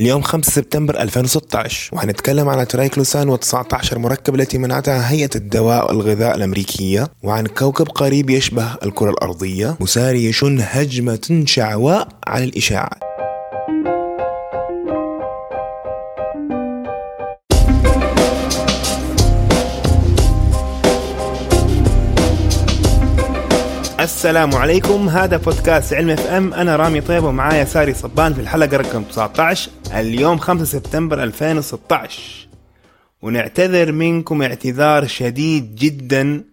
اليوم 0.00 0.22
5 0.22 0.50
سبتمبر 0.52 1.00
2016 1.00 1.96
وحنتكلم 1.96 2.48
عن 2.48 2.66
triclosan 2.66 3.36
و19 3.36 3.96
مركب 3.96 4.34
التي 4.34 4.58
منعتها 4.58 5.10
هيئة 5.10 5.30
الدواء 5.36 5.88
والغذاء 5.88 6.36
الأمريكية 6.36 7.08
وعن 7.22 7.46
كوكب 7.46 7.88
قريب 7.88 8.30
يشبه 8.30 8.74
الكرة 8.82 9.10
الأرضية 9.10 9.76
وساري 9.80 10.24
يشن 10.24 10.58
هجمة 10.60 11.42
شعواء 11.46 12.08
على 12.26 12.44
الإشاعات. 12.44 13.07
السلام 24.18 24.54
عليكم. 24.54 25.08
هذا 25.08 25.36
بودكاست 25.36 25.94
علم 25.94 26.10
FM. 26.10 26.54
أنا 26.54 26.76
رامي 26.76 27.00
طيب 27.00 27.24
ومعايا 27.24 27.64
ساري 27.64 27.94
صبان 27.94 28.34
في 28.34 28.40
الحلقة 28.40 28.76
رقم 28.76 29.02
19 29.02 29.70
اليوم 29.94 30.38
5 30.38 30.64
سبتمبر 30.64 31.22
2016 31.22 32.48
ونعتذر 33.22 33.92
منكم 33.92 34.42
اعتذار 34.42 35.06
شديد 35.06 35.74
جدا 35.74 36.44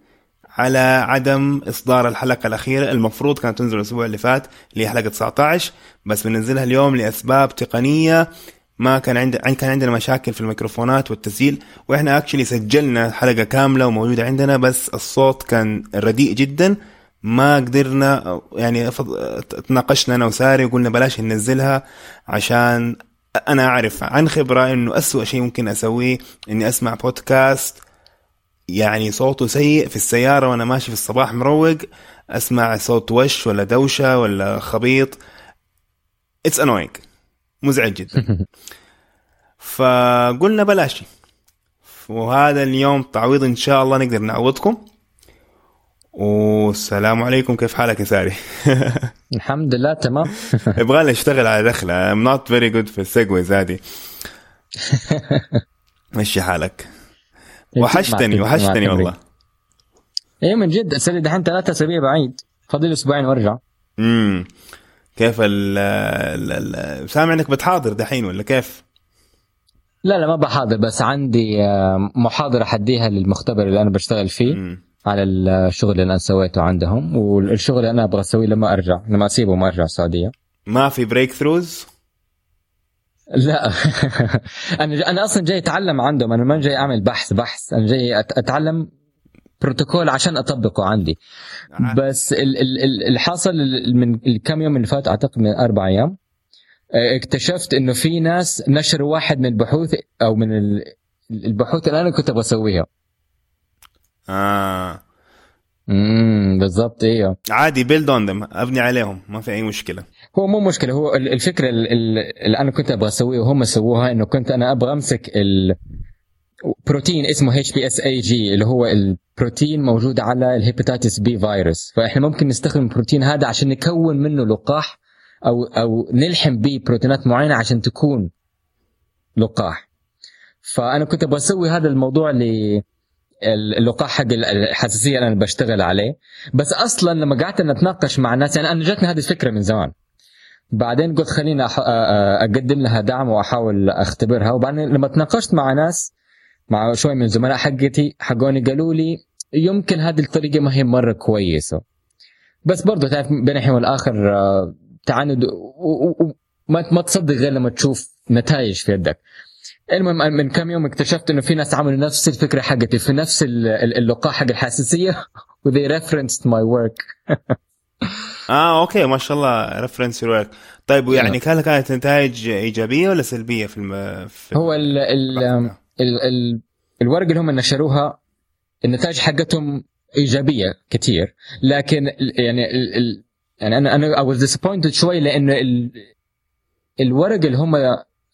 على 0.57 1.05
عدم 1.07 1.61
إصدار 1.67 2.07
الحلقة 2.07 2.47
الأخيرة. 2.47 2.91
المفروض 2.91 3.39
كانت 3.39 3.57
تنزل 3.57 3.75
الأسبوع 3.75 4.05
اللي 4.05 4.17
فات 4.17 4.47
اللي 4.73 4.85
هي 4.85 4.89
حلقة 4.89 5.09
19 5.09 5.71
بس 6.05 6.27
بننزلها 6.27 6.63
اليوم 6.63 6.95
لأسباب 6.95 7.55
تقنية. 7.55 8.29
ما 8.79 8.99
كان 8.99 9.17
عندنا 9.17 9.53
كان 9.53 9.69
عندنا 9.69 9.91
مشاكل 9.91 10.33
في 10.33 10.41
الميكروفونات 10.41 11.11
والتسجيل. 11.11 11.63
وإحنا 11.87 12.17
اكشلي 12.17 12.45
سجلنا 12.45 13.11
حلقة 13.11 13.43
كاملة 13.43 13.87
وموجودة 13.87 14.23
عندنا. 14.23 14.57
بس 14.57 14.89
الصوت 14.89 15.43
كان 15.43 15.83
رديء 15.95 16.33
جدا. 16.33 16.75
ما 17.25 17.55
قدرنا 17.55 18.41
يعني 18.55 18.91
تناقشنا 19.67 20.15
أنا 20.15 20.25
وساري 20.25 20.65
وقلنا 20.65 20.89
بلاش 20.89 21.19
ننزلها 21.19 21.83
عشان 22.27 22.95
أنا 23.47 23.65
أعرف 23.65 24.03
عن 24.03 24.29
خبرة 24.29 24.71
إنه 24.73 24.97
اسوء 24.97 25.23
شيء 25.23 25.41
ممكن 25.41 25.67
أسويه 25.67 26.17
إني 26.49 26.69
أسمع 26.69 26.93
بودكاست 26.93 27.81
يعني 28.67 29.11
صوته 29.11 29.47
سيء 29.47 29.87
في 29.87 29.95
السيارة 29.95 30.49
وأنا 30.49 30.65
ماشي 30.65 30.85
في 30.85 30.93
الصباح 30.93 31.33
مروق 31.33 31.77
أسمع 32.29 32.77
صوت 32.77 33.11
وش 33.11 33.47
ولا 33.47 33.63
دوشة 33.63 34.19
ولا 34.19 34.59
خبيط. 34.59 35.17
it's 36.45 36.59
annoying 36.59 36.89
مزعج 37.63 37.93
جدا. 37.93 38.45
فقلنا 39.75 40.63
بلاش. 40.63 41.03
وهذا 42.09 42.63
اليوم 42.63 43.01
تعويض 43.03 43.43
إن 43.43 43.55
شاء 43.55 43.83
الله 43.83 43.97
نقدر 43.97 44.19
نعوضكم. 44.19 44.85
والسلام 46.15 47.23
عليكم 47.23 47.55
كيف 47.55 47.73
حالك 47.73 47.99
يا 47.99 48.05
ساري؟ 48.05 48.33
الحمد 49.35 49.75
لله 49.75 49.93
تمام. 49.93 50.25
يبغى 50.81 51.11
اشتغل 51.11 51.47
على 51.47 51.69
دخلة. 51.69 52.13
I'm 52.13 52.27
not 52.27 52.41
very 52.47 52.73
good 52.75 52.89
في 52.91 53.01
السيجويز 53.01 53.53
هذه 53.53 53.79
مشي 56.17 56.41
حالك. 56.41 56.87
وحشتني 57.77 58.41
وحشتني 58.41 58.87
والله. 58.87 59.13
إيه 60.43 60.55
من 60.55 60.69
جد 60.69 60.93
اسالي 60.93 61.21
دحين 61.21 61.43
ثلاثة 61.43 61.71
أسابيع 61.71 61.99
بعيد. 62.01 62.41
فاضل 62.69 62.91
أسبوعين 62.91 63.25
وأرجع. 63.25 63.57
امم 63.99 64.45
كيف 65.17 65.35
ال 65.39 67.09
سامع 67.09 67.33
إنك 67.33 67.49
بتحاضر 67.49 67.93
دحين 67.93 68.25
ولا 68.25 68.43
كيف؟ 68.43 68.83
لا 70.03 70.17
لا 70.19 70.27
ما 70.27 70.35
بحاضر 70.35 70.77
بس 70.77 71.01
عندي 71.01 71.63
آه، 71.63 72.11
محاضرة 72.15 72.63
حديها 72.63 73.09
للمختبر 73.09 73.63
اللي 73.63 73.81
أنا 73.81 73.89
بشتغل 73.89 74.29
فيه. 74.29 74.53
مم. 74.55 74.83
على 75.05 75.23
الشغل 75.23 75.91
اللي 75.91 76.03
أنا 76.03 76.17
سويته 76.17 76.61
عندهم 76.61 77.17
والشغل 77.17 77.77
اللي 77.77 77.89
أنا 77.89 78.03
أبغى 78.03 78.21
أسويه 78.21 78.47
لما 78.47 78.73
أرجع 78.73 79.01
لما 79.09 79.25
أسيبه 79.25 79.51
وما 79.51 79.67
أرجع 79.67 79.83
السعودية. 79.83 80.31
ما 80.67 80.89
في 80.89 81.05
بريك 81.05 81.31
ثروز 81.31 81.85
لا. 83.35 83.71
أنا 84.81 85.09
أنا 85.09 85.23
أصلا 85.23 85.43
جاي 85.43 85.57
أتعلم 85.57 86.01
عندهم 86.01 86.33
أنا 86.33 86.43
ما 86.43 86.59
جاي 86.59 86.75
أعمل 86.75 87.01
بحث 87.01 87.33
بحث 87.33 87.73
أنا 87.73 87.85
جاي 87.85 88.19
أتعلم 88.19 88.89
بروتوكول 89.61 90.09
عشان 90.09 90.37
أطبقه 90.37 90.85
عندي. 90.85 91.17
بس 91.97 92.35
الحاصل 93.07 93.53
من 93.93 94.15
الكم 94.27 94.61
يوم 94.61 94.75
اللي 94.75 94.87
فات 94.87 95.07
أعتقد 95.07 95.41
من 95.41 95.55
أربع 95.55 95.87
أيام 95.87 96.17
اكتشفت 96.91 97.73
إنه 97.73 97.93
في 97.93 98.19
ناس 98.19 98.63
نشروا 98.67 99.11
واحد 99.11 99.39
من 99.39 99.45
البحوث 99.45 99.95
أو 100.21 100.35
من 100.35 100.47
البحوث 101.31 101.87
اللي 101.87 102.01
أنا 102.01 102.09
كنت 102.09 102.29
أبغى 102.29 102.41
أسويها. 102.41 102.85
آه. 104.29 105.01
امم 105.89 106.59
بالضبط 106.59 107.03
أيوه 107.03 107.37
عادي 107.51 107.83
build 107.83 108.09
on 108.09 108.29
them 108.29 108.43
أبني 108.51 108.79
عليهم 108.79 109.21
ما 109.29 109.41
في 109.41 109.51
أي 109.51 109.63
مشكلة. 109.63 110.03
هو 110.39 110.47
مو 110.47 110.59
مشكلة 110.59 110.93
هو 110.93 111.15
الفكرة 111.15 111.69
اللي 111.69 112.57
أنا 112.59 112.71
كنت 112.71 112.91
أبغى 112.91 113.07
اسويها 113.07 113.41
وهم 113.41 113.63
سووها 113.63 114.11
إنه 114.11 114.25
كنت 114.25 114.51
أنا 114.51 114.71
أبغى 114.71 114.93
أمسك 114.93 115.31
بروتين 116.87 117.25
اسمه 117.25 117.59
اتش 117.59 117.71
بي 117.71 117.87
اس 117.87 117.99
اي 117.99 118.19
جي 118.19 118.53
اللي 118.53 118.65
هو 118.65 118.85
البروتين 118.85 119.81
موجود 119.81 120.19
على 120.19 120.55
ال 120.55 120.62
hepatitis 120.62 121.19
B 121.19 121.39
virus 121.39 121.91
فإحنا 121.95 122.27
ممكن 122.27 122.47
نستخدم 122.47 122.83
البروتين 122.83 123.23
هذا 123.23 123.47
عشان 123.47 123.69
نكون 123.69 124.17
منه 124.17 124.45
لقاح 124.45 124.99
أو 125.45 125.63
أو 125.63 126.09
نلحم 126.13 126.57
به 126.57 126.79
بروتينات 126.85 127.27
معينة 127.27 127.55
عشان 127.55 127.81
تكون 127.81 128.29
لقاح. 129.37 129.89
فأنا 130.61 131.05
كنت 131.05 131.23
أبغى 131.23 131.37
أسوي 131.37 131.69
هذا 131.69 131.87
الموضوع 131.87 132.31
ل 132.31 132.43
اللقاح 133.53 134.09
حق 134.09 134.31
الحساسية 134.31 135.15
اللي 135.17 135.27
أنا 135.27 135.35
بشتغل 135.35 135.81
عليه. 135.81 136.17
بس 136.53 136.73
أصلا 136.73 137.19
لما 137.19 137.37
قعدت 137.43 137.61
اتناقش 137.61 138.19
مع 138.19 138.33
الناس 138.33 138.55
يعني 138.55 138.71
أنا 138.71 138.83
جاتني 138.83 139.07
هذه 139.09 139.17
الفكرة 139.17 139.51
من 139.51 139.61
زمان. 139.61 139.91
بعدين 140.71 141.15
قلت 141.15 141.29
خليني. 141.29 141.65
أقدم 141.65 142.81
لها 142.81 143.01
دعم 143.01 143.29
وأحاول 143.29 143.89
أختبرها. 143.89 144.51
وبعدين 144.51 144.89
لما 144.89 145.07
تناقشت 145.07 145.53
مع 145.53 145.73
ناس 145.73 146.13
مع 146.69 146.93
شوي 146.93 147.15
من 147.15 147.27
زملاء 147.27 147.57
حقتي 147.57 148.15
حقوني 148.19 148.61
قالوا 148.61 148.93
لي 148.93 149.17
يمكن 149.53 149.99
هذه 149.99 150.19
الطريقة 150.19 150.59
ما 150.59 150.73
هي 150.73 150.83
مرة 150.83 151.13
كويسة. 151.13 151.81
بس 152.65 152.81
برضه 152.81 153.07
تعرف 153.07 153.27
بين 153.27 153.57
الحين 153.57 153.73
والآخر 153.73 154.13
تعاند 155.05 155.43
وما 156.67 156.83
ما 156.91 157.01
تصدق 157.01 157.33
غير 157.33 157.51
لما 157.51 157.69
تشوف 157.69 158.15
نتائج 158.31 158.75
في 158.75 158.91
يدك. 158.91 159.19
المهم 159.91 160.33
من 160.33 160.49
كم 160.49 160.71
يوم 160.71 160.85
اكتشفت 160.85 161.29
إنه 161.29 161.41
في 161.41 161.55
ناس 161.55 161.73
عملوا 161.73 161.97
نفس 161.97 162.27
الفكرة 162.27 162.61
حقتي 162.61 162.99
في 162.99 163.13
نفس 163.13 163.43
اللقاح 163.97 164.35
حق 164.35 164.49
الحساسية 164.49 165.25
و 165.65 165.71
they 165.71 165.87
referenced 165.99 166.41
my 166.41 166.63
work. 166.63 167.27
آه 168.49 168.81
okay 168.81 169.05
ما 169.05 169.17
شاء 169.17 169.37
الله 169.37 169.79
reference 169.79 170.23
work 170.23 170.49
طيب 170.87 171.09
يعني 171.09 171.39
كان 171.39 171.61
كانت 171.61 171.91
نتائج 171.91 172.49
إيجابية 172.49 173.09
ولا 173.09 173.21
سلبية 173.21 173.65
في, 173.65 173.77
الم... 173.77 174.27
في 174.27 174.55
هو 174.57 174.73
ال 174.73 174.97
ال 174.97 175.37
ال 175.99 176.21
ال 176.21 176.61
الورق 177.01 177.27
اللي 177.27 177.39
هم 177.39 177.51
نشروها 177.51 178.19
النتائج 178.85 179.19
حقتهم 179.19 179.83
إيجابية 180.17 180.73
كثير 180.89 181.35
لكن 181.63 182.05
يعني 182.37 182.71
ال 182.71 182.95
ال 182.95 183.23
يعني 183.59 183.77
أنا 183.77 183.95
أنا 183.95 184.15
I 184.15 184.35
was 184.35 184.39
disappointed 184.39 184.89
شوي 184.89 185.19
لأنه 185.19 185.53
ال 185.53 185.91
الورق 186.99 187.45
اللي 187.45 187.57
هم 187.57 187.75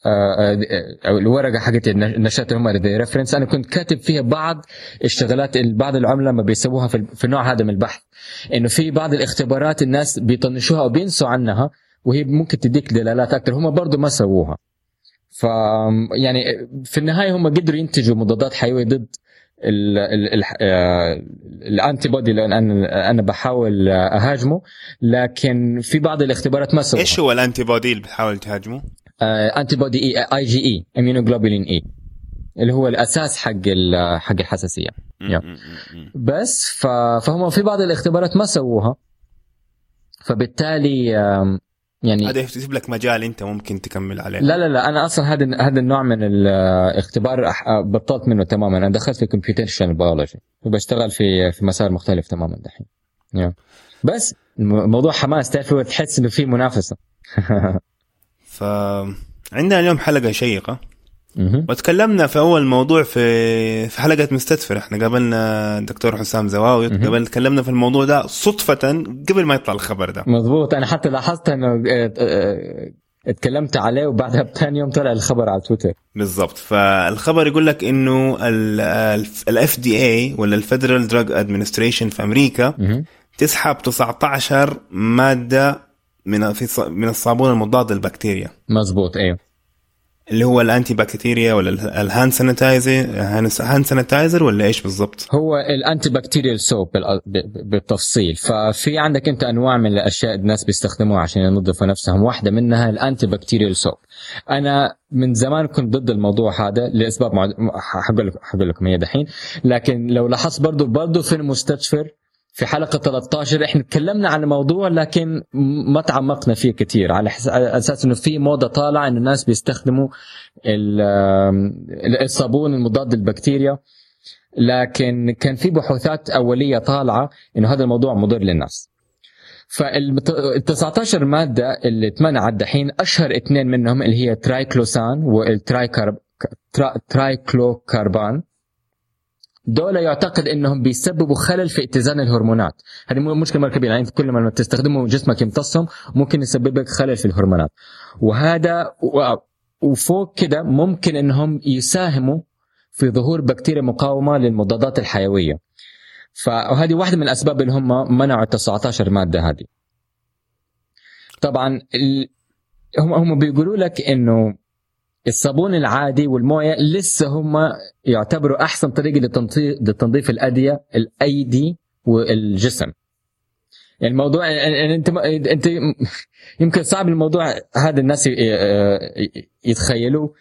أو 0.06 1.18
الورقه 1.18 1.60
حقت 1.60 1.88
النشاط 1.88 2.52
اللي 2.52 2.70
هم 2.70 2.98
ريفرنس 2.98 3.36
أنا 3.36 3.46
كنت 3.46 3.66
كاتب 3.66 3.98
فيها 3.98 4.22
بعض 4.22 4.66
الشغلات 5.04 5.58
بعض 5.58 5.96
العملاء 5.96 6.34
ما 6.34 6.44
بيسووها 6.44 6.88
في 6.88 7.24
النوع 7.24 7.52
هذا 7.52 7.64
من 7.64 7.70
البحث. 7.70 8.02
إنه 8.54 8.68
في 8.68 8.92
بعض 8.92 9.14
الاختبارات 9.14 9.82
الناس 9.82 10.20
بيطنشوها 10.20 10.82
أو 10.82 10.90
بينسوا 10.90 11.28
عنها 11.28 11.70
وهي 12.06 12.24
ممكن 12.24 12.60
تديك 12.60 12.94
دلالات 12.94 13.34
أكثر 13.34 13.54
هم 13.54 13.72
برضه 13.72 13.98
ما 13.98 14.10
سووها. 14.10 14.58
ف 15.30 15.44
يعني 16.24 16.44
في 16.86 16.98
النهاية 16.98 17.36
هم 17.36 17.48
قدروا 17.48 17.80
ينتجوا 17.80 18.16
مضادات 18.16 18.54
حيوية 18.54 18.86
ضد 18.86 19.08
آه، 20.62 21.22
الانتي 21.62 22.10
بودي 22.10 22.32
اللي 22.32 22.46
أنا 22.46 23.10
أنا 23.10 23.22
بحاول 23.22 23.90
أهاجمه 23.90 24.62
لكن 25.02 25.80
في 25.82 26.00
بعض 26.00 26.22
الاختبارات 26.22 26.74
ما 26.74 26.82
سووها. 26.82 27.02
إيش 27.02 27.20
هو 27.20 27.32
ال 27.32 27.64
antibody 27.64 27.92
اللي 27.92 28.04
بتحاول 28.04 28.38
تهاجمه؟ 28.38 28.82
انتي 29.22 29.76
بودي 29.76 30.00
اي 30.00 30.24
اي 30.34 30.46
جي 30.46 30.60
اي 30.66 30.86
اميونوجلوبولين 30.98 31.64
اي 31.64 31.84
اللي 32.60 32.74
هو 32.74 32.88
الأساس 32.88 33.38
حق 33.38 33.68
حق 34.18 34.40
الحساسية. 34.40 34.90
بس 36.16 36.70
فهم 37.24 37.50
في 37.50 37.62
بعض 37.62 37.82
الاختبارات 37.82 38.38
ما 38.38 38.46
سووها. 38.46 38.96
فبالتالي 40.26 41.06
يعني 42.04 42.28
هذا 42.28 42.40
يفتح 42.40 42.70
لك 42.70 42.90
مجال 42.90 43.24
أنت 43.24 43.44
ممكن 43.44 43.82
تكمل 43.82 44.22
عليه. 44.22 44.40
لا 44.40 44.58
لا 44.58 44.68
لا 44.68 44.90
أنا 44.90 45.06
أصلا 45.06 45.34
هذا 45.34 45.62
هذا 45.62 45.80
النوع 45.80 46.04
من 46.04 46.24
الاختبار 46.24 47.54
بطلت 47.86 48.28
منه 48.28 48.44
تماما. 48.44 48.78
أنا 48.78 48.90
دخلت 48.90 49.18
في 49.18 49.26
computation 49.26 49.94
biology 49.94 50.40
وبشتغل 50.62 51.12
في 51.12 51.52
في 51.52 51.66
مسار 51.66 51.92
مختلف 51.92 52.28
تماما 52.28 52.58
دحين. 52.60 53.54
بس 54.04 54.36
الموضوع 54.60 55.12
حماس 55.12 55.50
تعرف 55.50 55.74
تحس 55.74 56.20
إنه 56.20 56.30
في 56.30 56.46
منافسة. 56.46 56.98
فعندنا 58.52 59.80
اليوم 59.80 59.98
حلقة 59.98 60.32
شيقة. 60.32 60.80
وتكلمنا 61.70 62.28
في 62.28 62.40
أول 62.40 62.66
موضوع 62.66 63.04
في 63.04 63.90
في 63.90 64.02
حلقة 64.02 64.28
مستدفر. 64.32 64.78
إحنا 64.78 64.98
قابلنا 64.98 65.78
الدكتور 65.78 66.18
حسام 66.18 66.48
زواوي. 66.48 66.88
قبل 66.88 67.28
تكلمنا 67.28 67.62
في 67.62 67.70
الموضوع 67.70 68.06
ده 68.06 68.28
صدفة 68.28 69.04
قبل 69.30 69.46
ما 69.46 69.56
يطلع 69.56 69.74
الخبر 69.74 70.10
ده. 70.10 70.24
مضبوط. 70.28 70.74
أنا 70.74 70.86
حتى 70.86 71.10
لاحظت 71.10 71.50
إنه 71.50 71.68
آه، 71.68 72.14
آه، 72.18 72.92
اتكلمت 73.28 73.78
عليه 73.78 74.08
وبعدها 74.08 74.42
بثاني 74.44 74.80
يوم 74.80 74.90
طلع 74.90 75.12
الخبر 75.12 75.50
على 75.50 75.62
تويتر. 75.62 75.94
بالضبط. 76.16 76.58
فالخبر 76.58 77.48
يقول 77.48 77.66
لك 77.68 77.84
إنه 77.84 78.38
ال 79.48 79.80
FDA 79.80 80.36
ولا 80.38 80.56
ال 80.56 80.62
Federal 80.62 81.08
Drug 81.08 81.32
Administration 81.32 82.10
في 82.10 82.24
أمريكا. 82.24 82.74
تسحب 83.38 83.78
19 83.78 84.78
مادة 84.92 85.91
من 86.26 86.54
في 86.54 86.90
من 86.90 87.10
الصابون 87.10 87.52
المضاد 87.52 87.92
للبكتيريا. 87.92 88.50
مزبوط 88.70 89.18
أيوه. 89.18 89.38
اللي 90.32 90.46
هو 90.46 90.62
ال 90.62 90.94
antibacterial 90.94 91.54
ولا 91.54 92.02
ال 92.02 92.08
hand 92.08 92.32
sanitizer 92.32 93.06
hand 93.62 93.86
sanitizer 93.86 94.44
ولا 94.44 94.66
إيش 94.66 94.82
بالضبط؟ 94.82 95.28
هو 95.32 95.58
ال 95.58 96.10
antibacterial 96.10 96.60
soap 96.60 96.90
بالتفصيل. 97.66 98.36
ففي 98.36 98.98
عندك 98.98 99.30
أنت 99.30 99.44
أنواع 99.44 99.78
من 99.78 99.86
الأشياء 99.86 100.36
الناس 100.36 100.64
بيستخدموها 100.64 101.22
عشان 101.22 101.42
ينظفوا 101.42 101.88
نفسهم. 101.88 102.24
واحدة 102.24 102.52
منها 102.52 102.90
ال 102.90 103.28
antibacterial 103.28 103.76
soap. 103.76 103.98
أنا 104.50 104.96
من 105.12 105.34
زمان 105.34 105.66
كنت 105.66 105.98
ضد 105.98 106.10
الموضوع 106.10 106.68
هذا 106.68 106.88
لأسباب. 106.88 107.32
حقول 107.76 108.28
لك 108.28 108.34
حقول 108.42 108.70
لكم 108.70 108.88
هي 108.88 108.98
دحين. 108.98 109.26
لكن 109.64 110.08
لو 110.08 110.28
لاحظت 110.28 110.62
برضه 110.62 110.86
برضه 110.86 111.22
في 111.22 111.36
المستشفر 111.36 112.08
في 112.54 112.66
حلقة 112.66 112.98
13 113.00 113.66
إحنا 113.66 113.82
تكلمنا 113.82 114.30
عن 114.30 114.44
الموضوع 114.44 114.88
لكن 114.88 115.44
ما 115.94 116.02
تعمقنا 116.02 116.54
فيه 116.54 116.72
كثير 116.72 117.12
على 117.12 117.30
أساس 117.48 118.06
إنه 118.06 118.14
في 118.14 118.40
موضة 118.40 118.68
طالعة 118.68 119.08
إنه 119.08 119.18
الناس 119.18 119.44
بيستخدموا 119.44 120.08
الصابون 122.22 122.74
المضاد 122.74 123.16
للبكتيريا. 123.16 123.78
لكن 124.58 125.36
كان 125.40 125.56
في 125.56 125.70
بحوثات 125.70 126.30
أولية 126.30 126.78
طالعة 126.78 127.30
إنه 127.58 127.74
هذا 127.74 127.84
الموضوع 127.84 128.14
مضر 128.14 128.38
للناس. 128.40 128.90
فال 129.68 130.16
19 130.66 131.26
مادة 131.26 131.78
اللي 131.86 132.08
اتمنعت 132.08 132.54
دحين 132.54 132.92
أشهر 133.00 133.36
اثنين 133.38 133.68
منهم 133.68 134.02
اللي 134.02 134.16
هي 134.16 134.36
triclosan 134.36 135.24
وال 135.24 135.45
tricarb 135.45 136.18
triclocarban 137.10 138.44
دول 139.66 139.96
يعتقد 139.96 140.48
إنهم 140.48 140.82
بيسببوا 140.82 141.36
خلل 141.36 141.70
في 141.70 141.84
اتزان 141.84 142.20
الهرمونات. 142.20 142.82
هذه 143.08 143.20
مشكلة 143.20 143.62
تراكمية 143.62 143.90
يعني 143.90 144.06
كل 144.06 144.32
ما 144.32 144.50
تستخدمه 144.50 145.08
جسمك 145.08 145.42
يمتصهم 145.42 145.88
ممكن 146.16 146.42
يسبب 146.42 146.78
لك 146.78 146.90
خلل 146.90 147.18
في 147.18 147.26
الهرمونات. 147.26 147.72
وهذا 148.20 148.96
وفوق 149.82 150.36
كده 150.36 150.64
ممكن 150.64 151.16
إنهم 151.16 151.60
يساهموا 151.66 152.42
في 152.92 153.10
ظهور 153.10 153.42
بكتيريا 153.42 153.82
مقاومة 153.82 154.38
للمضادات 154.38 155.00
الحيوية. 155.00 155.60
فهذه 156.34 156.94
واحدة 156.94 157.18
من 157.18 157.24
الأسباب 157.24 157.62
اللي 157.62 157.74
هم 157.74 158.18
منعوا 158.18 158.44
ال 158.44 158.50
19 158.50 159.10
مادة 159.10 159.40
هذه. 159.50 159.66
طبعا 161.42 161.82
هم 163.00 163.14
هم 163.14 163.40
بيقولوا 163.40 163.78
لك 163.78 164.02
إنه 164.02 164.61
الصابون 165.28 165.76
العادي 165.76 166.28
والمويه 166.28 166.76
لسه 166.76 167.28
هم 167.28 167.54
يعتبروا 168.06 168.64
أحسن 168.64 168.92
طريقة 168.92 169.20
لتنظيف 169.82 170.30
الأدية 170.30 170.84
الأيدي 170.96 171.78
والجسم. 172.06 172.92
يعني 174.00 174.12
الموضوع 174.12 174.48
يعني 174.48 174.96
أنت 174.96 175.10
أنت 175.48 175.68
يمكن 176.60 176.84
صعب 176.84 177.08
الموضوع 177.08 177.54
هذا 177.76 178.00
الناس 178.00 178.30
يتخيلوه. 179.66 180.34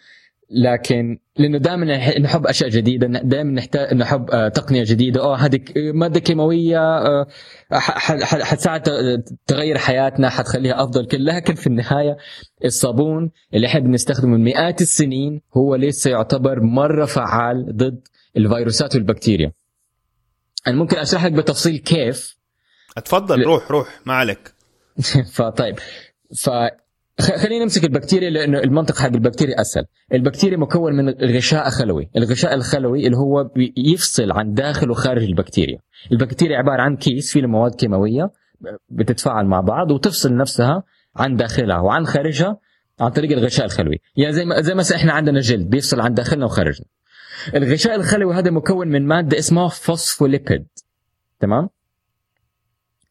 لكن 0.51 1.19
لأنه 1.37 1.57
دائما 1.57 2.19
نحب 2.19 2.47
أشياء 2.47 2.69
جديدة 2.69 3.07
دائما 3.07 3.51
نحتاج 3.51 3.93
نحب 3.93 4.51
تقنية 4.53 4.83
جديدة. 4.83 5.21
آه 5.21 5.35
هذه 5.35 5.59
مادة 5.93 6.19
كيماوية 6.19 7.25
حتساعد 8.41 8.83
تغير 9.47 9.77
حياتنا 9.77 10.29
حتخليها 10.29 10.83
أفضل 10.83 11.05
كلها 11.05 11.35
لكن 11.35 11.53
في 11.55 11.67
النهاية 11.67 12.17
الصابون 12.65 13.31
اللي 13.53 13.67
إحنا 13.67 13.79
بنستخدمه 13.79 14.37
من 14.37 14.43
مئات 14.43 14.81
السنين 14.81 15.41
هو 15.57 15.75
لسه 15.75 16.11
يعتبر 16.11 16.59
مرة 16.59 17.05
فعال 17.05 17.77
ضد 17.77 18.07
الفيروسات 18.37 18.95
والبكتيريا. 18.95 19.51
أنا 20.67 20.75
ممكن 20.75 20.97
أشرح 20.97 21.25
لك 21.25 21.31
بتفصيل 21.31 21.77
كيف؟ 21.77 22.37
اتفضل 22.97 23.39
ل... 23.39 23.43
روح 23.43 23.71
روح 23.71 23.99
ما 24.05 24.13
عليك. 24.13 24.53
فطيب. 25.35 25.79
ف 26.37 26.49
خلينا 27.19 27.63
نمسك 27.63 27.83
البكتيريا 27.83 28.29
لأنه 28.29 28.59
المنطق 28.59 28.97
حق 28.97 29.07
البكتيريا 29.07 29.61
أسهل، 29.61 29.85
البكتيريا 30.13 30.57
مكون 30.57 30.93
من 30.93 31.09
غشاء 31.09 31.69
خلوي، 31.69 32.09
الغشاء 32.17 32.53
الخلوي 32.53 33.05
اللي 33.05 33.17
هو 33.17 33.49
يفصل 33.77 34.31
عن 34.31 34.53
داخل 34.53 34.91
وخارج 34.91 35.23
البكتيريا، 35.23 35.77
البكتيريا 36.11 36.57
عبارة 36.57 36.81
عن 36.81 36.97
كيس 36.97 37.33
فيه 37.33 37.41
مواد 37.41 37.75
كيماوية 37.75 38.31
بتتفاعل 38.89 39.45
مع 39.45 39.61
بعض 39.61 39.91
وتفصل 39.91 40.35
نفسها 40.35 40.83
عن 41.15 41.35
داخلها 41.35 41.79
وعن 41.79 42.05
خارجها 42.05 42.57
عن 42.99 43.11
طريق 43.11 43.31
الغشاء 43.31 43.65
الخلوي، 43.65 43.99
يعني 44.15 44.33
زي 44.33 44.45
ما 44.45 44.61
زي 44.61 44.73
مثلا 44.73 44.97
إحنا 44.97 45.13
عندنا 45.13 45.39
جلد 45.39 45.69
بيفصل 45.69 46.01
عن 46.01 46.13
داخلنا 46.13 46.45
وخارجنا. 46.45 46.85
الغشاء 47.55 47.95
الخلوي 47.95 48.35
هذا 48.35 48.51
مكون 48.51 48.87
من 48.87 49.07
مادة 49.07 49.39
اسمها 49.39 49.67
فوسفوليبيد 49.67 50.67
تمام؟ 51.39 51.69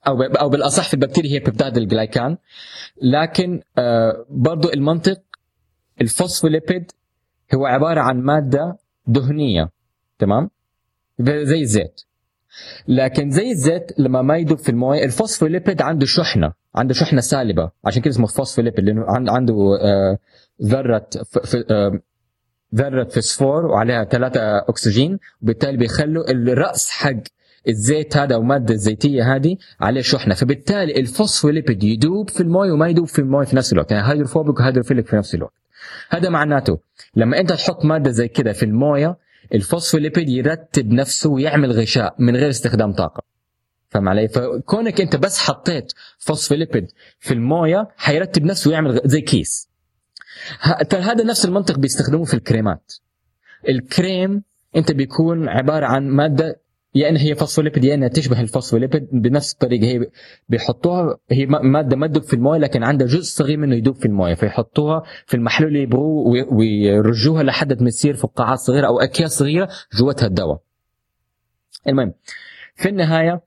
أو 0.07 0.23
أو 0.23 0.49
بالأصح 0.49 0.89
في 0.89 0.95
البكتيريا 0.95 1.31
هي 1.33 1.39
peptidoglycan. 1.39 2.37
لكن 3.03 3.61
آه 3.79 4.27
برضو 4.31 4.73
المنطق 4.73 5.21
الفوسفوليبيد 6.01 6.93
هو 7.55 7.67
عبارة 7.67 8.01
عن 8.01 8.21
مادة 8.23 8.79
دهنية 9.07 9.71
تمام؟ 10.19 10.51
زي 11.21 11.61
الزيت. 11.61 12.01
لكن 12.89 13.31
زي 13.31 13.51
الزيت 13.51 13.93
لما 13.99 14.23
ما 14.23 14.37
يدوب 14.37 14.59
في 14.59 14.69
الموية 14.69 15.05
الفوسفوليبيد 15.05 15.83
عنده 15.83 16.07
شحنة 16.07 16.53
عنده 16.75 16.95
شحنة 16.95 17.21
سالبة. 17.21 17.71
عشان 17.85 18.03
كده 18.03 18.11
اسمه 18.15 18.27
فوسفوليبيد 18.27 18.85
لأنه 18.85 19.05
عنده 19.09 19.55
آه 19.83 20.19
ذرة 20.63 21.09
آه 21.71 22.01
ذرة 22.75 23.05
فسفور 23.05 23.67
وعليها 23.67 24.05
ثلاثة 24.05 24.59
أكسجين 24.59 25.19
وبالتالي 25.43 25.77
بيخلوا 25.77 26.31
الرأس 26.31 26.91
حق 26.91 27.23
الزيت 27.69 28.17
هذا 28.17 28.35
أو 28.35 28.41
الماده 28.41 28.75
الزيتية 28.75 29.35
هذه 29.37 29.57
عليه 29.81 30.01
شحنة. 30.01 30.35
فبالتالي 30.35 31.01
الفوسفوليبيد 31.01 31.85
يدوب 31.85 32.31
في 32.31 32.41
المويه 32.41 32.73
وما 32.73 32.89
يدوب 32.89 33.07
في 33.07 33.19
المويه 33.19 33.47
في 33.47 33.57
نفس 33.57 33.73
الوقت. 33.73 33.93
يعني 33.93 34.13
hydrophobic 34.13 34.61
و 34.61 34.64
hydrophilic 34.64 35.07
في 35.07 35.17
نفس 35.17 35.35
الوقت. 35.35 35.55
هذا 36.09 36.29
معناته 36.29 36.79
لما 37.17 37.41
أنت 37.41 37.53
تحط 37.53 37.85
مادة 37.85 38.11
زي 38.11 38.29
كده 38.29 38.53
في 38.53 38.65
المويه 38.65 39.17
الفوسفوليبيد 39.55 40.29
يرتب 40.29 40.93
نفسه 40.93 41.31
ويعمل 41.31 41.73
غشاء 41.73 42.15
من 42.19 42.37
غير 42.37 42.51
استخدام 42.51 42.93
طاقة. 42.93 43.23
فاهم 43.89 44.09
علي؟ 44.09 44.29
فكونك 44.29 45.01
أنت 45.01 45.17
بس 45.17 45.39
حطيت 45.39 45.93
فوسفوليبيد 46.19 46.87
في 47.19 47.35
المويه 47.35 47.89
حيرتب 47.97 48.45
نفسه 48.45 48.71
ويعمل 48.71 49.01
زي 49.05 49.21
كيس. 49.21 49.71
هذا 50.93 51.25
نفس 51.25 51.45
المنطق 51.45 51.79
بيستخدموه 51.79 52.25
في 52.25 52.35
الكريمات. 52.35 52.93
الكريم 53.69 54.43
أنت 54.77 54.93
بيكون 54.93 55.49
عبارة 55.49 55.87
عن 55.87 56.09
مادة 56.09 56.61
يا 56.95 57.03
يعني 57.03 57.19
هي 57.19 57.35
فوسفوليبيد 57.35 57.85
يا 57.85 57.95
انها 57.95 58.09
تشبه 58.09 58.41
الفوسفوليبيد 58.41 59.09
بنفس 59.13 59.53
الطريقة 59.53 59.85
هي 59.85 60.07
بيحطوها 60.49 61.19
هي 61.31 61.47
ماده 61.47 61.97
ما 61.97 62.07
تدوب 62.07 62.23
في 62.23 62.35
الموية 62.35 62.59
لكن 62.59 62.83
عندها 62.83 63.07
جزء 63.07 63.23
صغير 63.23 63.57
منه 63.57 63.77
يدوب 63.77 63.97
في 63.97 64.07
الموية 64.07 64.35
فيحطوها 64.35 65.03
في 65.27 65.37
المحلول 65.37 65.69
اللي 65.69 65.83
يبغوه 65.83 66.47
ويرجوها 66.53 67.43
لحد 67.43 67.83
ما 67.83 67.91
تصير 67.91 68.17
فقاعات 68.17 68.59
صغيرة 68.59 68.87
أو 68.87 69.01
أكياس 69.01 69.39
صغيرة 69.39 69.69
جوتها 69.99 70.27
الدواء. 70.27 70.61
المهم 71.89 72.15
في 72.75 72.89
النهاية 72.89 73.41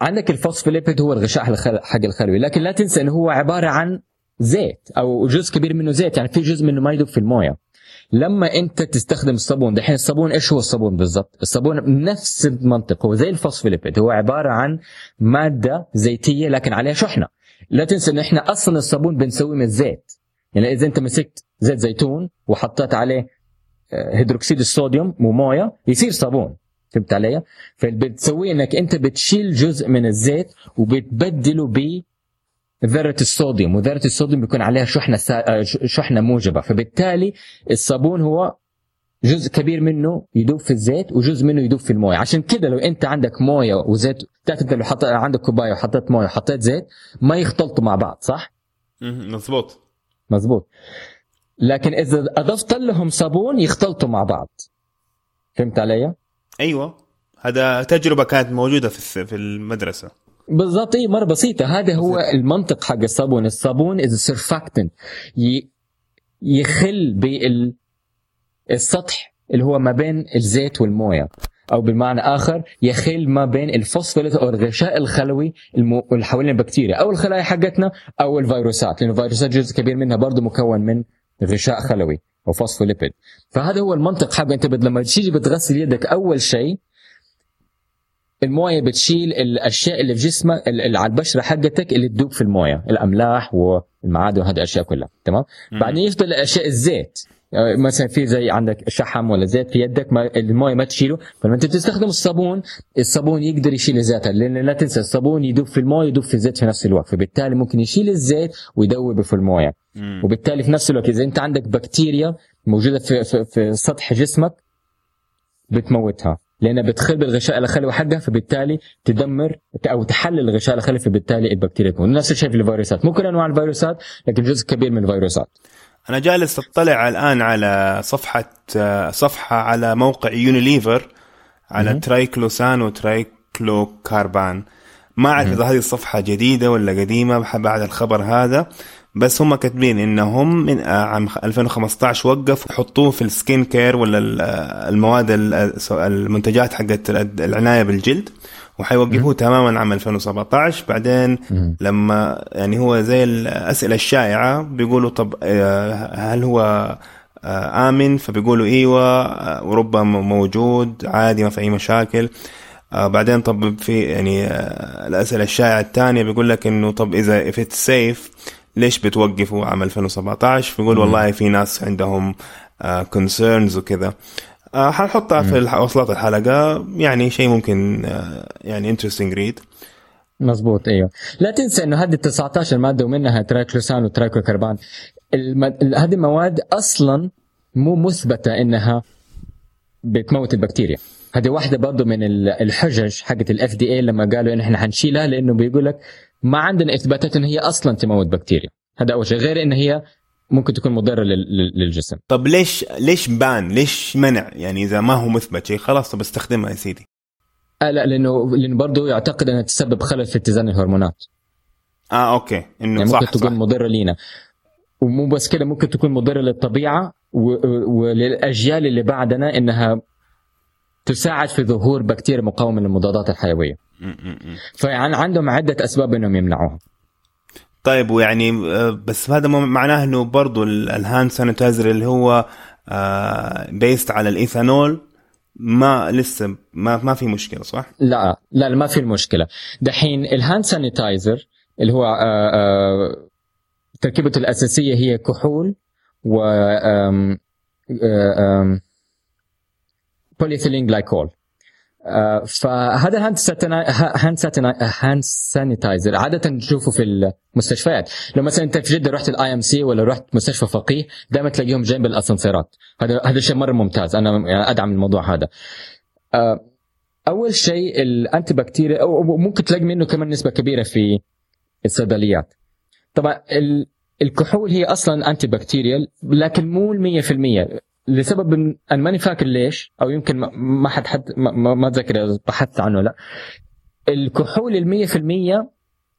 عندك 0.00 0.30
الفوسفوليبيد 0.30 1.00
هو 1.00 1.12
الغشاء 1.12 1.44
حق 1.82 2.04
الخلوي 2.04 2.38
لكن 2.38 2.62
لا 2.62 2.72
تنسى 2.72 3.00
إنه 3.00 3.12
هو 3.12 3.30
عبارة 3.30 3.66
عن 3.66 4.00
زيت 4.38 4.88
أو 4.98 5.26
جزء 5.26 5.54
كبير 5.54 5.74
منه 5.74 5.90
زيت 5.90 6.16
يعني 6.16 6.28
في 6.28 6.40
جزء 6.40 6.66
منه 6.66 6.80
ما 6.80 6.92
يدوب 6.92 7.08
في 7.08 7.18
الموية. 7.18 7.56
لما 8.12 8.54
انت 8.54 8.82
تستخدم 8.82 9.34
الصابون 9.34 9.74
دحين 9.74 9.94
الصابون 9.94 10.32
إيش 10.32 10.52
هو 10.52 10.58
الصابون 10.58 10.96
بالضبط؟ 10.96 11.38
الصابون 11.42 12.02
نفس 12.04 12.46
المنطق 12.46 13.06
هو 13.06 13.14
زي 13.14 13.28
الفوسفوليبيد 13.28 13.98
هو 13.98 14.10
عبارة 14.10 14.48
عن 14.48 14.78
مادة 15.18 15.86
زيتية 15.94 16.48
لكن 16.48 16.72
عليها 16.72 16.92
شحنة. 16.92 17.26
لا 17.70 17.84
تنسى 17.84 18.10
إن 18.10 18.18
إحنا 18.18 18.52
أصلا 18.52 18.78
الصابون 18.78 19.16
بنسويه 19.16 19.56
من 19.56 19.62
الزيت. 19.62 20.12
يعني 20.54 20.72
إذا 20.72 20.86
أنت 20.86 20.98
مسكت 20.98 21.44
زيت 21.60 21.78
زيتون 21.78 22.30
وحطيت 22.46 22.94
عليه 22.94 23.26
هيدروكسيد 23.92 24.58
الصوديوم 24.58 25.14
وموية 25.20 25.72
يصير 25.86 26.10
صابون. 26.10 26.56
فهمت 26.90 27.12
علي؟ 27.12 27.42
فبتسويه 27.76 28.52
إنك 28.52 28.76
أنت 28.76 28.96
بتشيل 28.96 29.52
جزء 29.52 29.88
من 29.88 30.06
الزيت 30.06 30.52
وبتبدله 30.76 31.66
ب 31.66 32.02
ذرة 32.84 33.16
الصوديوم 33.20 33.74
وذرة 33.74 34.04
الصوديوم 34.04 34.40
بيكون 34.40 34.62
عليها 34.62 34.84
شحنة 34.84 35.16
سا... 35.16 35.62
شحنة 35.84 36.20
موجبة. 36.20 36.60
فبالتالي 36.60 37.32
الصابون 37.70 38.20
هو 38.20 38.56
جزء 39.24 39.50
كبير 39.50 39.80
منه 39.80 40.26
يدوب 40.34 40.60
في 40.60 40.70
الزيت 40.70 41.12
وجزء 41.12 41.46
منه 41.46 41.62
يدوب 41.62 41.80
في 41.80 41.92
الموية. 41.92 42.16
عشان 42.16 42.42
كده 42.42 42.68
لو 42.68 42.78
انت 42.78 43.04
عندك 43.04 43.40
موية 43.40 43.74
وزيت 43.74 44.16
تعرف 44.44 44.62
انت 44.62 44.74
لو 44.74 44.84
حط... 44.84 45.04
عندك 45.04 45.40
كوباية 45.40 45.72
وحطيت 45.72 46.10
موية 46.10 46.24
وحطيت 46.24 46.60
زيت 46.60 46.86
ما 47.20 47.36
يختلطوا 47.36 47.84
مع 47.84 47.94
بعض 47.94 48.18
صح؟ 48.20 48.52
مظبوط. 49.02 49.80
مظبوط. 50.30 50.68
لكن 51.58 51.94
إذا 51.94 52.24
أضفت 52.36 52.74
لهم 52.74 53.08
صابون 53.08 53.58
يختلطوا 53.58 54.08
مع 54.08 54.22
بعض. 54.22 54.48
فهمت 55.54 55.78
علي؟ 55.78 56.14
أيوه. 56.60 56.98
هذا 57.40 57.82
تجربة 57.82 58.24
كانت 58.24 58.52
موجودة 58.52 58.88
في 58.88 59.26
في 59.26 59.36
المدرسة. 59.36 60.10
بالضبط 60.48 60.94
اي 60.94 61.06
مرة 61.06 61.24
بسيطة. 61.24 61.64
هذا 61.78 61.94
هو. 61.94 62.18
المنطق 62.34 62.84
حق 62.84 63.02
الصابون. 63.02 63.46
الصابون 63.46 64.00
is 64.00 64.14
surfactant 64.14 64.92
يخل 66.42 67.14
بال 67.14 67.74
السطح 68.70 69.34
اللي 69.50 69.64
هو 69.64 69.78
ما 69.78 69.92
بين 69.92 70.24
الزيت 70.36 70.80
والموية. 70.80 71.28
أو 71.72 71.80
بالمعنى 71.80 72.20
آخر 72.20 72.62
يخل 72.82 73.28
ما 73.28 73.44
بين 73.44 73.70
الفوسفوليت 73.70 74.34
أو 74.34 74.48
الغشاء 74.48 74.96
الخلوي 74.96 75.54
اللي 76.12 76.24
حوالين 76.24 76.50
البكتيريا. 76.50 76.96
أو 76.96 77.10
الخلايا 77.10 77.42
حقتنا 77.42 77.90
أو 78.20 78.38
الفيروسات. 78.38 79.00
لأنه 79.02 79.12
الفيروسات 79.12 79.50
جزء 79.50 79.76
كبير 79.76 79.96
منها 79.96 80.16
برضه 80.16 80.42
مكون 80.42 80.80
من 80.80 81.04
غشاء 81.44 81.80
خلوي 81.80 82.20
أو 82.48 82.52
فوسفوليبيد. 82.52 83.10
فهذا 83.50 83.80
هو 83.80 83.94
المنطق 83.94 84.32
حق 84.32 84.52
أنت 84.52 84.66
بد- 84.66 84.84
لما 84.84 85.02
تيجي 85.02 85.30
بتغسل 85.30 85.76
يدك 85.76 86.06
أول 86.06 86.40
شيء 86.40 86.78
المويه 88.42 88.80
بتشيل 88.80 89.32
الأشياء 89.32 90.00
اللي 90.00 90.14
في 90.14 90.20
جسمك 90.20 90.68
اللي 90.68 90.98
على 90.98 91.10
البشرة 91.10 91.40
حقتك 91.40 91.92
اللي 91.92 92.08
تدوب 92.08 92.32
في 92.32 92.40
المويه 92.40 92.84
الأملاح 92.90 93.54
والمعادن 93.54 94.40
وهذه 94.40 94.56
الأشياء 94.56 94.84
كلها 94.84 95.08
تمام؟ 95.24 95.44
بعدين 95.80 96.04
يفضل 96.04 96.26
الأشياء 96.26 96.66
الزيت 96.66 97.18
آه، 97.54 97.76
مثلا 97.76 98.06
في 98.08 98.26
زي 98.26 98.50
عندك 98.50 98.88
شحم 98.88 99.30
ولا 99.30 99.44
زيت 99.44 99.70
في 99.70 99.80
يدك 99.80 100.12
ما 100.12 100.36
المويه 100.36 100.74
ما 100.74 100.84
تشيله 100.84 101.18
فلما 101.40 101.54
انت 101.54 101.66
بتستخدم 101.66 102.06
الصابون 102.06 102.62
الصابون 102.98 103.42
يقدر 103.42 103.72
يشيل 103.72 103.96
الزيت 103.96 104.28
لأن 104.28 104.58
لا 104.58 104.72
تنسى 104.72 105.00
الصابون 105.00 105.44
يدوب 105.44 105.66
في 105.66 105.80
المويه 105.80 106.08
يدوب 106.08 106.24
في 106.24 106.34
الزيت 106.34 106.58
في 106.58 106.66
نفس 106.66 106.86
الوقت 106.86 107.08
فبالتالي 107.08 107.54
ممكن 107.54 107.80
يشيل 107.80 108.08
الزيت 108.08 108.56
ويدوبه 108.76 109.22
في 109.22 109.32
المويه. 109.32 109.74
وبالتالي 110.24 110.62
في 110.62 110.70
نفس 110.70 110.90
الوقت 110.90 111.08
إذا 111.08 111.24
أنت 111.24 111.38
عندك 111.38 111.68
بكتيريا 111.68 112.34
موجودة 112.66 112.98
في 112.98 113.24
في, 113.24 113.44
في 113.44 113.72
سطح 113.72 114.12
جسمك 114.14 114.52
بتموتها. 115.70 116.38
لأنها 116.60 116.82
بتخل 116.82 117.16
بالغشاء 117.16 117.58
الخلوي 117.58 117.92
حقها 117.92 118.18
فبالتالي 118.18 118.78
تدمر 119.04 119.56
أو 119.90 120.02
تحلل 120.02 120.48
الغشاء 120.48 120.76
الخلوي 120.76 120.98
فبالتالي 120.98 121.52
البكتيريا 121.52 121.90
تموت. 121.90 122.08
نفس 122.08 122.30
الشيء 122.30 122.50
في 122.50 122.56
الفيروسات. 122.56 123.04
مو 123.04 123.12
كل 123.12 123.26
أنواع 123.26 123.46
الفيروسات 123.46 124.02
لكن 124.28 124.42
جزء 124.42 124.66
كبير 124.66 124.90
من 124.90 125.04
الفيروسات. 125.04 125.58
أنا 126.10 126.18
جالس 126.18 126.58
أطلع 126.58 127.08
الآن 127.08 127.42
على 127.42 128.00
صفحة 128.04 128.50
صفحة 129.10 129.56
على 129.56 129.94
موقع 129.96 130.32
يونيليفر 130.32 131.08
على. 131.70 131.94
triclosan 132.00 132.82
و 132.82 132.96
triclocarban 132.96 134.64
ما 135.16 135.30
أعرف 135.30 135.52
إذا 135.52 135.64
هذه 135.64 135.78
الصفحة 135.78 136.20
جديدة 136.20 136.70
ولا 136.70 136.92
قديمة 137.00 137.58
بعد 137.58 137.80
الخبر 137.80 138.22
هذا. 138.22 138.68
بس 139.16 139.42
هم 139.42 139.54
كاتبين 139.54 139.98
إنهم 139.98 140.56
من 140.66 140.80
آه، 140.80 141.04
عام 141.04 141.28
2015 141.44 142.28
وقفوا 142.28 142.72
يحطوه 142.72 143.10
في 143.10 143.22
ال 143.22 143.30
skin 143.30 143.64
care 143.64 143.96
ولا 143.96 144.18
آه، 144.44 144.88
المواد 144.88 145.26
ال- 145.30 145.80
سو- 145.80 146.02
المنتجات 146.06 146.74
حقت 146.74 147.10
العناية 147.40 147.82
بالجلد. 147.82 148.28
وحيوقفوه 148.78 149.32
تماما 149.34 149.78
عام 149.78 149.92
2017 149.92 150.84
بعدين. 150.88 151.38
لما 151.80 152.44
يعني 152.52 152.78
هو 152.78 153.00
زي 153.00 153.24
الاسئله 153.24 153.94
الشائعة 153.94 154.62
بيقولوا 154.62 155.10
طب 155.10 155.34
آه، 155.42 156.14
هل 156.14 156.44
هو 156.44 156.60
آه، 157.44 157.88
آمن؟ 157.88 158.16
فبيقولوا 158.16 158.66
إيوه 158.66 159.02
آه، 159.22 159.64
وربما 159.64 160.20
موجود 160.20 161.06
عادي 161.06 161.44
ما 161.44 161.50
في 161.50 161.60
أي 161.60 161.70
مشاكل. 161.70 162.28
آه، 162.92 163.06
بعدين 163.06 163.40
طب 163.40 163.78
في 163.80 164.00
يعني 164.02 164.44
آه، 164.46 165.06
الأسئلة 165.08 165.44
الشائعة 165.44 165.80
الثانية 165.80 166.22
بيقول 166.22 166.48
لك 166.48 166.66
إنه 166.66 166.90
طب 166.90 167.14
إذا 167.14 167.50
if 167.50 167.54
it's 167.54 167.86
safe 167.86 168.30
ليش 168.76 168.98
بتوقفوا 168.98 169.64
عام 169.66 169.82
2017 169.82 170.74
بيقول 170.82 170.98
والله 170.98 171.30
في 171.32 171.48
ناس 171.48 171.82
عندهم 171.84 172.34
concerns 173.10 173.76
وكذا. 173.76 174.14
آه، 174.74 174.90
حنحطها 174.90 175.42
في 175.42 175.58
وصلات 175.82 176.10
الحلقة. 176.10 176.86
يعني 176.96 177.30
شيء 177.30 177.48
ممكن 177.48 178.04
آه، 178.04 178.48
يعني 178.60 178.90
interesting 178.90 179.32
read 179.32 179.60
مزبوط 180.40 180.88
أيوه. 180.88 181.10
لا 181.40 181.50
تنسى 181.50 181.84
إنه 181.84 181.96
هذه 182.02 182.14
ال 182.14 182.20
19 182.20 182.78
ماده 182.78 183.04
ومنها 183.04 183.42
triclosan 183.42 184.04
و 184.04 184.10
triclocarban 184.10 184.76
الم- 185.34 185.64
ال- 185.64 185.94
هذه 185.94 186.14
المواد 186.14 186.60
أصلا 186.72 187.30
مو 187.74 187.96
مثبتة 187.96 188.54
إنها 188.60 189.02
بتموت 190.04 190.54
البكتيريا. 190.54 190.96
هذه 191.34 191.48
واحدة 191.48 191.76
برضه 191.78 192.04
من 192.04 192.22
ال- 192.22 192.48
الحجج 192.48 193.20
حقت 193.22 193.50
الاف 193.50 193.74
دي 193.74 193.92
اي 193.92 194.00
لما 194.02 194.28
قالوا 194.36 194.52
إن 194.54 194.60
إحنا 194.60 194.78
حنشيلها 194.78 195.26
لأنه 195.26 195.54
بيقول 195.54 195.84
لك 195.84 195.98
ما 196.46 196.58
عندنا 196.58 196.94
إثباتات 196.94 197.36
إن 197.36 197.44
هي 197.44 197.58
أصلا 197.58 197.96
تموت 197.96 198.26
بكتيريا. 198.26 198.68
هذا 198.98 199.12
أول 199.14 199.26
شيء. 199.26 199.38
غير 199.38 199.62
إن 199.62 199.72
هي 199.72 200.02
ممكن 200.50 200.72
تكون 200.72 200.92
مضرة 200.92 201.22
لل- 201.22 201.56
لل- 201.56 201.72
للجسم. 201.74 202.16
طب 202.28 202.46
ليش 202.46 202.84
ليش 203.00 203.28
بان؟ 203.28 203.68
ليش 203.68 204.16
منع؟ 204.16 204.50
يعني 204.52 204.82
إذا 204.82 205.00
ما 205.00 205.14
هو 205.14 205.28
مثبت 205.28 205.66
شيء 205.66 205.78
خلاص 205.78 206.10
طب 206.10 206.20
استخدمها 206.20 206.70
يا 206.70 206.74
سيدي. 206.74 207.06
آه 207.82 207.90
لا 207.90 208.06
لأنه 208.06 208.56
لأنه 208.56 208.76
برضه 208.76 209.08
يعتقد 209.08 209.48
إنها 209.50 209.62
تسبب 209.62 210.02
خلل 210.02 210.26
في 210.26 210.38
اتزان 210.38 210.68
الهرمونات. 210.68 211.24
آه 212.12 212.34
okay. 212.34 212.64
إنه 212.82 212.98
يعني 213.00 213.06
صح 213.10 213.20
ممكن 213.20 213.32
تكون 213.38 213.50
صح 213.50 213.56
مضرة 213.56 213.86
لينا. 213.86 214.16
ومو 215.00 215.28
بس 215.28 215.48
كده 215.48 215.64
ممكن 215.64 215.88
تكون 215.90 216.10
مضرة 216.10 216.40
للطبيعة 216.40 217.12
وللأجيال 217.32 218.86
اللي 218.86 219.02
بعدنا 219.02 219.56
إنها 219.56 220.00
تساعد 221.06 221.48
في 221.48 221.64
ظهور 221.64 222.02
بكتيريا 222.02 222.42
مقاومة 222.42 222.80
للمضادات 222.80 223.30
الحيوية. 223.30 223.74
فيعني 224.74 225.16
عندهم 225.16 225.50
عدة 225.50 225.84
أسباب 225.84 226.14
إنهم 226.14 226.36
يمنعوها 226.36 226.78
طيب 227.82 228.10
ويعني 228.10 228.50
آه، 228.50 228.90
بس 229.06 229.30
هذا 229.30 229.48
معناه 229.48 230.04
إنه 230.04 230.24
برضو 230.24 230.62
ال- 230.62 230.90
ال 230.90 230.98
hand 230.98 231.30
sanitizer 231.30 231.90
اللي 231.90 232.06
هو 232.06 232.44
based 233.72 234.10
على 234.10 234.28
الإيثانول 234.28 235.00
ما 235.56 236.10
لسه 236.12 236.56
ما 236.72 236.96
ما 236.96 237.14
في 237.14 237.26
مشكلة 237.26 237.62
صح؟ 237.62 237.86
لا 238.00 238.40
لا 238.52 238.68
ما 238.68 238.86
في 238.86 239.00
المشكلة 239.00 239.46
دحين 239.80 240.24
ال 240.24 240.32
hand 240.32 240.64
sanitizer 240.64 241.46
اللي 241.80 241.92
هو 241.92 242.04
آه، 242.04 242.50
آه، 242.54 243.16
تركيبته 244.00 244.38
الأساسية 244.38 244.94
هي 244.94 245.18
كحول 245.18 245.74
و 246.24 246.42
آه، 246.44 247.36
polyethylene 250.40 250.86
glycol 250.86 251.30
فهذا 252.46 253.18
ال 253.18 253.22
hand 253.22 253.36
hand 253.64 254.38
hand 255.00 255.22
sanitizer 255.22 256.16
عادة 256.16 256.50
نشوفه 256.50 256.90
في 256.90 257.02
المستشفيات. 257.54 258.10
لو 258.36 258.42
مثلا 258.42 258.64
أنت 258.64 258.78
في 258.78 258.94
جدة 258.94 259.10
رحت 259.10 259.28
ال 259.28 259.52
IMC 259.52 259.82
ولا 259.82 260.04
رحت 260.04 260.24
مستشفى 260.34 260.66
فقيه 260.66 261.06
دائما 261.30 261.48
تلاقيهم 261.48 261.82
جنب 261.82 262.06
الاسانسيرات 262.06 262.76
هذا 263.00 263.20
هذا 263.24 263.40
شيء 263.40 263.56
مرة 263.56 263.72
ممتاز. 263.72 264.16
أنا 264.16 264.30
يعني 264.30 264.70
أدعم 264.70 264.92
الموضوع 264.92 265.34
هذا. 265.34 265.48
آه، 266.34 266.60
أول 267.28 267.54
شيء 267.54 268.02
الانتي 268.02 268.54
بكتيريا 268.54 269.02
أو 269.02 269.16
أو 269.16 269.36
ممكن 269.36 269.64
تلاقي 269.64 269.84
منه 269.84 270.06
كمان 270.06 270.28
نسبة 270.28 270.50
كبيرة 270.50 270.82
في 270.82 271.18
الصيدليات. 271.84 272.54
طبعا 273.14 273.42
ال- 273.52 273.86
الكحول 274.22 274.70
هي 274.70 274.84
أصلا 274.84 275.30
انتي 275.30 275.46
بكتيريال 275.46 276.08
لكن 276.22 276.68
مو 276.70 276.92
ال 276.92 277.22
100% 277.22 277.80
لسبب 278.08 278.54
أنا 278.92 279.02
ماني 279.02 279.18
فاكر 279.18 279.46
ليش 279.46 279.92
أو 280.02 280.10
يمكن 280.10 280.36
ما- 280.36 280.88
حد 280.88 281.06
حد 281.06 281.24
ما, 281.36 281.88
أتذكر 281.88 282.24
إذا 282.24 282.38
بحثت 282.46 282.80
عنه 282.80 283.00
لأ. 283.00 283.14
الكحول 284.08 284.76
ال 284.76 284.86
100% 285.08 285.76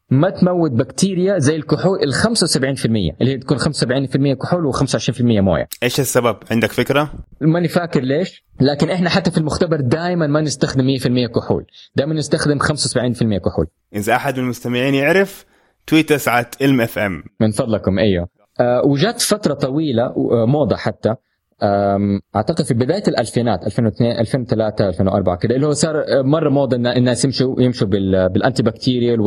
ما 0.10 0.30
تموت 0.30 0.72
بكتيريا 0.72 1.38
زي 1.40 1.56
الكحول 1.56 2.00
ال 2.04 2.14
75% 2.14 2.86
اللي 2.86 3.32
هي 3.32 3.38
تكون 3.38 3.58
75% 3.58 4.34
كحول 4.34 4.74
و25% 4.74 5.22
موية. 5.22 5.68
إيش 5.84 6.00
السبب؟ 6.00 6.38
عندك 6.52 6.72
فكرة؟ 6.72 7.14
ماني 7.42 7.68
فاكر 7.68 8.02
ليش 8.02 8.46
لكن 8.62 8.90
إحنا 8.90 9.10
حتى 9.10 9.32
في 9.32 9.38
المختبر 9.38 9.82
دائما 9.82 10.28
ما 10.28 10.42
نستخدم 10.42 10.98
100% 10.98 11.28
كحول. 11.36 11.66
دائما 11.96 12.14
نستخدم 12.14 12.60
75% 12.60 13.38
كحول. 13.38 13.68
إذا 13.96 14.16
أحد 14.16 14.38
من 14.38 14.44
المستمعين 14.44 14.94
يعرف 14.94 15.46
tweet 15.88 16.14
ساعة 16.14 16.52
علم 16.62 16.82
FM 16.82 17.24
من 17.40 17.52
فضلكم 17.52 18.00
أيوه. 18.00 18.28
آه 18.60 18.82
وجات 18.86 19.22
فترة 19.22 19.54
طويلة 19.54 20.04
آه، 20.04 20.46
موضة 20.46 20.76
حتى. 20.76 21.16
أعتقد 22.36 22.66
في 22.66 22.74
بداية 22.74 23.04
الألفينات 23.08 23.64
2002 23.66 24.12
2003 24.20 24.90
2004 24.90 25.38
كده 25.38 25.56
اللي 25.56 25.68
هو 25.68 25.72
صار 25.72 26.06
مرة 26.24 26.50
موضة 26.50 26.76
إن 26.78 26.88
الناس 26.88 27.26
يمشوا 27.26 27.62
يمشوا 27.62 27.88
بال- 27.88 28.30
بال 28.30 28.64
antibacterial 28.64 29.20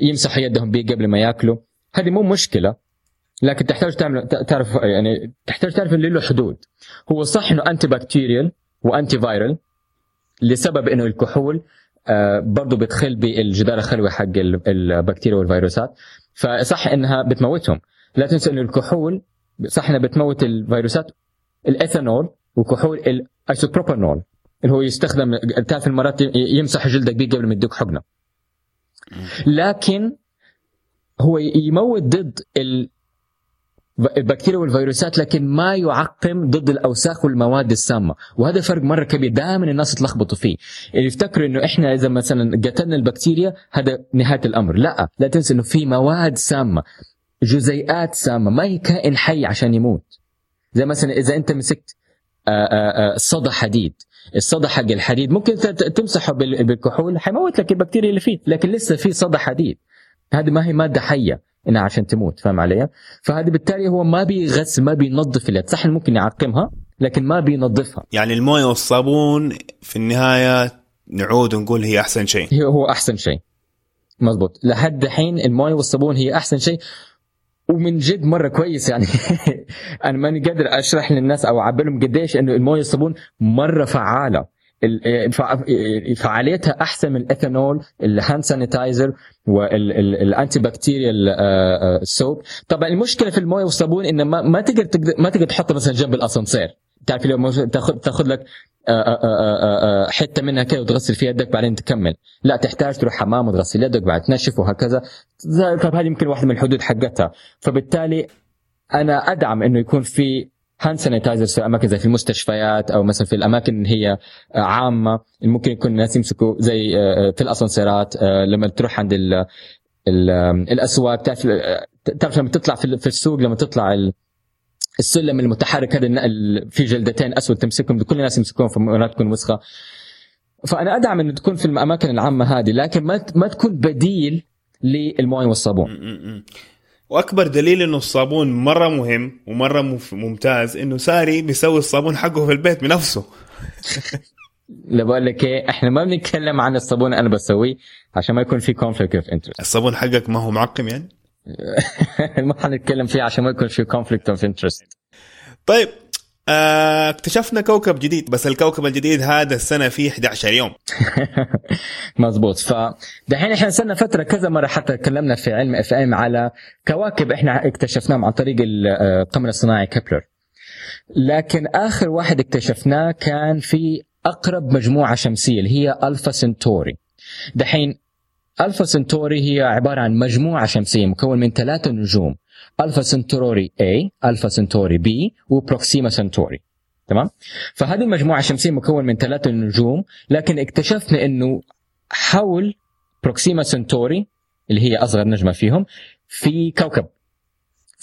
ويمسحوا 0.00 0.42
يدهم 0.42 0.70
بيه 0.70 0.86
قبل 0.86 1.08
ما 1.08 1.18
ياكلوا. 1.18 1.56
هذه 1.94 2.10
مو 2.10 2.22
مشكلة 2.22 2.74
لكن 3.42 3.66
تحتاج 3.66 3.94
تعمل 3.94 4.28
تعرف 4.28 4.74
يعني 4.74 5.32
تحتاج 5.46 5.72
تعرف 5.72 5.94
إنه 5.94 6.08
له 6.08 6.20
حدود. 6.20 6.56
هو 7.12 7.22
صح 7.22 7.52
إنه 7.52 7.62
antibacterial 7.70 8.52
و 8.82 9.18
antiviral 9.18 9.56
لسبب 10.42 10.88
إنه 10.88 11.04
الكحول 11.04 11.62
آه، 12.08 12.40
برضه 12.40 12.76
بتخل 12.76 13.16
بالجدار 13.16 13.78
الخلوي 13.78 14.10
حق 14.10 14.22
ال- 14.36 14.60
البكتيريا 14.68 15.38
والفيروسات 15.38 15.94
فصح 16.34 16.86
إنها 16.88 17.22
بتموتهم. 17.22 17.80
لا 18.16 18.26
تنسى 18.26 18.50
إنه 18.50 18.60
الكحول 18.60 19.22
صح 19.66 19.88
انها 19.90 20.00
بتموت 20.00 20.42
الفيروسات 20.42 21.10
الايثانول 21.68 22.28
وكحول 22.56 22.98
الأيسوبروبانول 23.46 24.22
اللي 24.64 24.74
هو 24.74 24.82
يستخدم 24.82 25.34
المرات 25.86 26.20
ي- 26.20 26.30
يمسح 26.34 26.88
جلدك 26.88 27.14
بيه 27.16 27.28
قبل 27.28 27.46
ما 27.46 27.52
يدوك 27.52 27.74
حقنة. 27.74 28.00
لكن 29.46 30.12
هو 31.20 31.38
يموت 31.38 32.02
ضد 32.02 32.40
ال 32.56 32.88
البكتيريا 34.16 34.58
والفيروسات 34.58 35.18
لكن 35.18 35.48
ما 35.48 35.74
يعقم 35.76 36.50
ضد 36.50 36.70
الأوساخ 36.70 37.24
والمواد 37.24 37.70
السامة. 37.70 38.14
وهذا 38.36 38.60
فرق 38.60 38.82
مرة 38.82 39.04
كبير 39.04 39.32
دائما 39.32 39.70
الناس 39.70 39.92
يتلخبطوا 39.92 40.38
فيه. 40.38 40.56
اللي 40.94 41.06
يفتكروا 41.06 41.46
إنه 41.46 41.64
إحنا 41.64 41.94
إذا 41.94 42.08
مثلا 42.08 42.56
قتلنا 42.64 42.96
البكتيريا 42.96 43.54
هذا 43.70 43.98
نهاية 44.14 44.40
الأمر. 44.44 44.76
لا 44.76 45.08
لا 45.18 45.28
تنسى 45.28 45.54
إنه 45.54 45.62
في 45.62 45.86
مواد 45.86 46.36
سامة. 46.38 46.82
جزيئات 47.42 48.14
سامة. 48.14 48.50
ما 48.50 48.64
هي 48.64 48.78
كائن 48.78 49.16
حي 49.16 49.46
عشان 49.46 49.74
يموت. 49.74 50.04
زي 50.72 50.86
مثلا 50.86 51.12
إذا 51.12 51.36
أنت 51.36 51.52
مسكت 51.52 51.96
صدى 53.16 53.50
حديد. 53.50 53.94
الصدى 54.36 54.68
حق 54.68 54.90
الحديد 54.90 55.30
ممكن 55.30 55.54
تمسحه 55.94 56.32
بالكحول. 56.32 57.18
حيموت 57.18 57.58
لك 57.58 57.72
البكتيريا 57.72 58.08
اللي 58.10 58.20
فيه 58.20 58.38
لكن 58.46 58.68
لسه 58.68 58.96
في 58.96 59.12
صدى 59.12 59.38
حديد. 59.38 59.78
هذه 60.32 60.50
ما 60.50 60.66
هي 60.66 60.72
مادة 60.72 61.00
حية 61.00 61.42
إنها 61.68 61.82
عشان 61.82 62.06
تموت 62.06 62.40
فاهم 62.40 62.60
علي؟ 62.60 62.88
فهذا 63.22 63.50
بالتالي 63.50 63.88
هو 63.88 64.04
ما 64.04 64.24
بيغسل 64.24 64.82
ما 64.82 64.94
بينظف 64.94 65.48
اليد. 65.48 65.70
صح 65.70 65.86
ممكن 65.86 66.16
يعقمها 66.16 66.70
لكن 67.00 67.24
ما 67.24 67.40
بينظفها. 67.40 68.04
يعني 68.12 68.32
الموية 68.34 68.64
والصابون 68.64 69.58
في 69.80 69.96
النهاية 69.96 70.82
نعود 71.08 71.54
ونقول 71.54 71.84
هي 71.84 72.00
أحسن 72.00 72.26
شيء. 72.26 72.64
هو 72.64 72.88
أحسن 72.88 73.16
شيء. 73.16 73.40
مزبوط 74.20 74.60
لحد 74.64 75.04
الحين 75.04 75.38
الموية 75.38 75.74
والصابون 75.74 76.16
هي 76.16 76.36
أحسن 76.36 76.58
شيء. 76.58 76.78
ومن 77.68 77.98
جد 77.98 78.24
مرة 78.24 78.48
كويس 78.48 78.88
يعني. 78.88 79.06
أنا 80.04 80.18
ماني 80.18 80.40
قادر 80.40 80.78
أشرح 80.78 81.12
للناس 81.12 81.44
أو 81.44 81.60
اعبر 81.60 81.84
لهم 81.84 82.00
قديش 82.00 82.36
إنه 82.36 82.54
الموية 82.54 82.78
والصابون 82.78 83.14
مرة 83.40 83.84
فعالة. 83.84 84.46
فعاليتها 86.16 86.80
أحسن 86.80 87.12
من 87.12 87.20
الإثانول 87.20 87.84
ال 88.02 88.10
hand 88.10 88.42
sanitizer 88.42 88.99
وال 88.99 89.12
antibacterial 89.46 91.36
soap 92.02 92.42
طبعا 92.68 92.88
المشكلة 92.88 93.30
في 93.30 93.38
الموية 93.38 93.64
والصابون 93.64 94.06
إنه 94.06 94.24
ما, 94.24 94.60
تقدر 94.60 95.12
ما 95.18 95.30
تقدر 95.30 95.46
تحطها 95.46 95.74
مثلا 95.74 95.94
جنب 95.94 96.14
الأسانسير. 96.14 96.68
تعرف 97.06 97.26
لو 97.26 97.50
تاخذ 97.50 97.98
تاخذ 97.98 98.26
لك 98.26 98.44
حتة 100.10 100.42
منها 100.42 100.62
كده 100.62 100.80
وتغسل 100.80 101.14
فيها 101.14 101.30
يدك 101.30 101.52
بعدين 101.52 101.74
تكمل. 101.74 102.14
لا 102.44 102.56
تحتاج 102.56 102.98
تروح 102.98 103.14
حمام 103.14 103.48
وتغسل 103.48 103.82
يدك 103.82 104.02
بعد 104.02 104.20
تنشف 104.20 104.58
وهكذا. 104.58 105.02
طب 105.82 105.94
هذه 105.94 106.06
يمكن 106.06 106.26
واحدة 106.26 106.46
من 106.46 106.54
الحدود 106.54 106.82
حقتها. 106.82 107.32
فبالتالي 107.60 108.26
أنا 108.94 109.32
أدعم 109.32 109.62
إنه 109.62 109.78
يكون 109.78 110.02
في 110.02 110.48
hand 110.80 110.98
sanitizers 110.98 111.54
في 111.54 111.66
أماكن 111.66 111.88
زي 111.88 111.98
في 111.98 112.06
المستشفيات 112.06 112.90
أو 112.90 113.02
مثلا 113.02 113.26
في 113.26 113.36
الأماكن 113.36 113.74
اللي 113.74 113.88
هي 113.88 114.18
عامة. 114.54 115.20
ممكن 115.42 115.70
يكون 115.70 115.90
الناس 115.90 116.16
يمسكوا 116.16 116.54
زي 116.58 116.92
في 117.36 117.40
الأسانسيرات 117.40 118.22
لما 118.22 118.68
تروح 118.68 119.00
عند 119.00 119.12
ال 119.12 119.34
ال 120.08 120.30
الأسواق. 120.72 121.22
تعرف 122.20 122.38
لما 122.38 122.48
تطلع 122.48 122.74
في 122.74 123.06
السوق 123.06 123.40
لما 123.40 123.54
تطلع 123.54 124.10
السلم 124.98 125.40
المتحرك 125.40 125.96
هذا 125.96 126.08
في 126.70 126.84
جلدتين 126.84 127.38
أسود 127.38 127.56
تمسكهم 127.56 128.02
كل 128.02 128.16
الناس 128.16 128.38
يمسكوهم 128.38 128.68
فما 128.68 129.06
تكون 129.06 129.26
وسخة. 129.26 129.60
فأنا 130.66 130.96
أدعم 130.96 131.20
إنه 131.20 131.32
تكون 131.32 131.54
في 131.56 131.64
الأماكن 131.64 132.10
العامة 132.10 132.44
هذه 132.44 132.70
لكن 132.70 133.04
ما 133.04 133.26
ما 133.34 133.48
تكون 133.48 133.76
بديل 133.76 134.44
للمويه 134.82 135.46
والصابون. 135.46 135.88
وأكبر 137.08 137.46
دليل 137.46 137.82
إنه 137.82 137.96
الصابون 137.96 138.52
مرة 138.64 138.88
مهم 138.88 139.40
ومرة 139.46 139.98
ممتاز 140.12 140.76
إنه 140.76 140.96
ساري 140.96 141.42
بيسوي 141.42 141.78
الصابون 141.78 142.16
حقه 142.16 142.46
في 142.46 142.52
البيت 142.52 142.80
بنفسه. 142.84 143.24
اللي 144.88 145.04
بقول 145.04 145.26
لك 145.26 145.44
إيه 145.44 145.68
إحنا 145.68 145.90
ما 145.90 146.04
بنتكلم 146.04 146.60
عن 146.60 146.76
الصابون 146.76 147.14
أنا 147.14 147.28
بسويه 147.28 147.74
عشان 148.14 148.34
ما 148.34 148.40
يكون 148.42 148.58
في 148.58 148.72
conflict 148.72 149.14
of 149.14 149.28
interest 149.28 149.60
الصابون 149.60 149.94
حقك 149.94 150.30
ما 150.30 150.38
هو 150.38 150.50
معقم 150.50 150.88
يعني؟ 150.88 151.08
ما 152.38 152.54
حنتكلم 152.60 153.06
فيه 153.06 153.22
عشان 153.22 153.44
ما 153.44 153.50
يكون 153.50 153.68
في 153.68 153.84
conflict 153.84 154.28
of 154.28 154.44
interest 154.44 154.98
طيب 155.66 155.88
آه 156.48 157.10
اكتشفنا 157.10 157.60
كوكب 157.60 157.98
جديد 157.98 158.30
بس 158.30 158.46
الكوكب 158.46 158.86
الجديد 158.86 159.22
هذا 159.22 159.54
السنة 159.54 159.88
فيه 159.88 160.10
11 160.10 160.52
يوم. 160.52 160.70
مزبوط 162.18 162.58
فدحين 162.58 163.52
إحنا 163.52 163.70
صرنا 163.70 163.94
فترة 163.94 164.22
كذا 164.22 164.48
مرة 164.48 164.66
حتى 164.66 164.96
تكلمنا 164.96 165.34
في 165.34 165.52
علم 165.52 165.74
FM 165.74 166.14
على 166.14 166.50
كواكب 166.88 167.32
إحنا 167.32 167.66
اكتشفناهم 167.66 168.24
عن 168.24 168.32
طريق 168.32 168.56
القمر 168.60 169.48
الصناعي 169.48 169.86
Kepler 169.86 170.22
لكن 171.16 171.66
آخر 171.66 172.08
واحد 172.08 172.40
اكتشفناه 172.40 173.10
كان 173.10 173.58
في 173.58 174.02
أقرب 174.26 174.72
مجموعة 174.72 175.14
شمسية 175.14 175.58
اللي 175.58 175.70
هي 175.70 175.98
Alpha 176.02 176.30
Centauri 176.30 176.96
دحين 177.54 177.98
Alpha 178.60 178.84
Centauri 178.84 179.50
هي 179.50 179.60
عبارة 179.60 180.00
عن 180.00 180.14
مجموعة 180.14 180.66
شمسية 180.66 181.06
مكون 181.06 181.38
من 181.38 181.50
ثلاثة 181.50 181.90
نجوم. 181.90 182.36
Alpha 182.80 183.02
Centauri 183.02 183.72
A 183.80 184.26
Alpha 184.28 184.48
Centauri 184.48 184.98
B 184.98 185.32
و 185.48 185.56
Proxima 185.56 186.08
Centauri 186.08 186.60
تمام؟ 187.06 187.30
فهذه 187.74 188.00
المجموعة 188.00 188.38
الشمسية 188.38 188.70
مكون 188.70 189.04
من 189.04 189.16
ثلاثة 189.16 189.50
نجوم 189.50 190.04
لكن 190.30 190.58
اكتشفنا 190.58 191.24
إنه 191.24 191.62
حول 192.10 192.74
Proxima 193.22 193.62
Centauri 193.62 194.26
اللي 194.70 194.80
هي 194.80 194.96
أصغر 194.96 195.24
نجمة 195.28 195.52
فيهم 195.52 195.86
في 196.28 196.70
كوكب. 196.70 197.06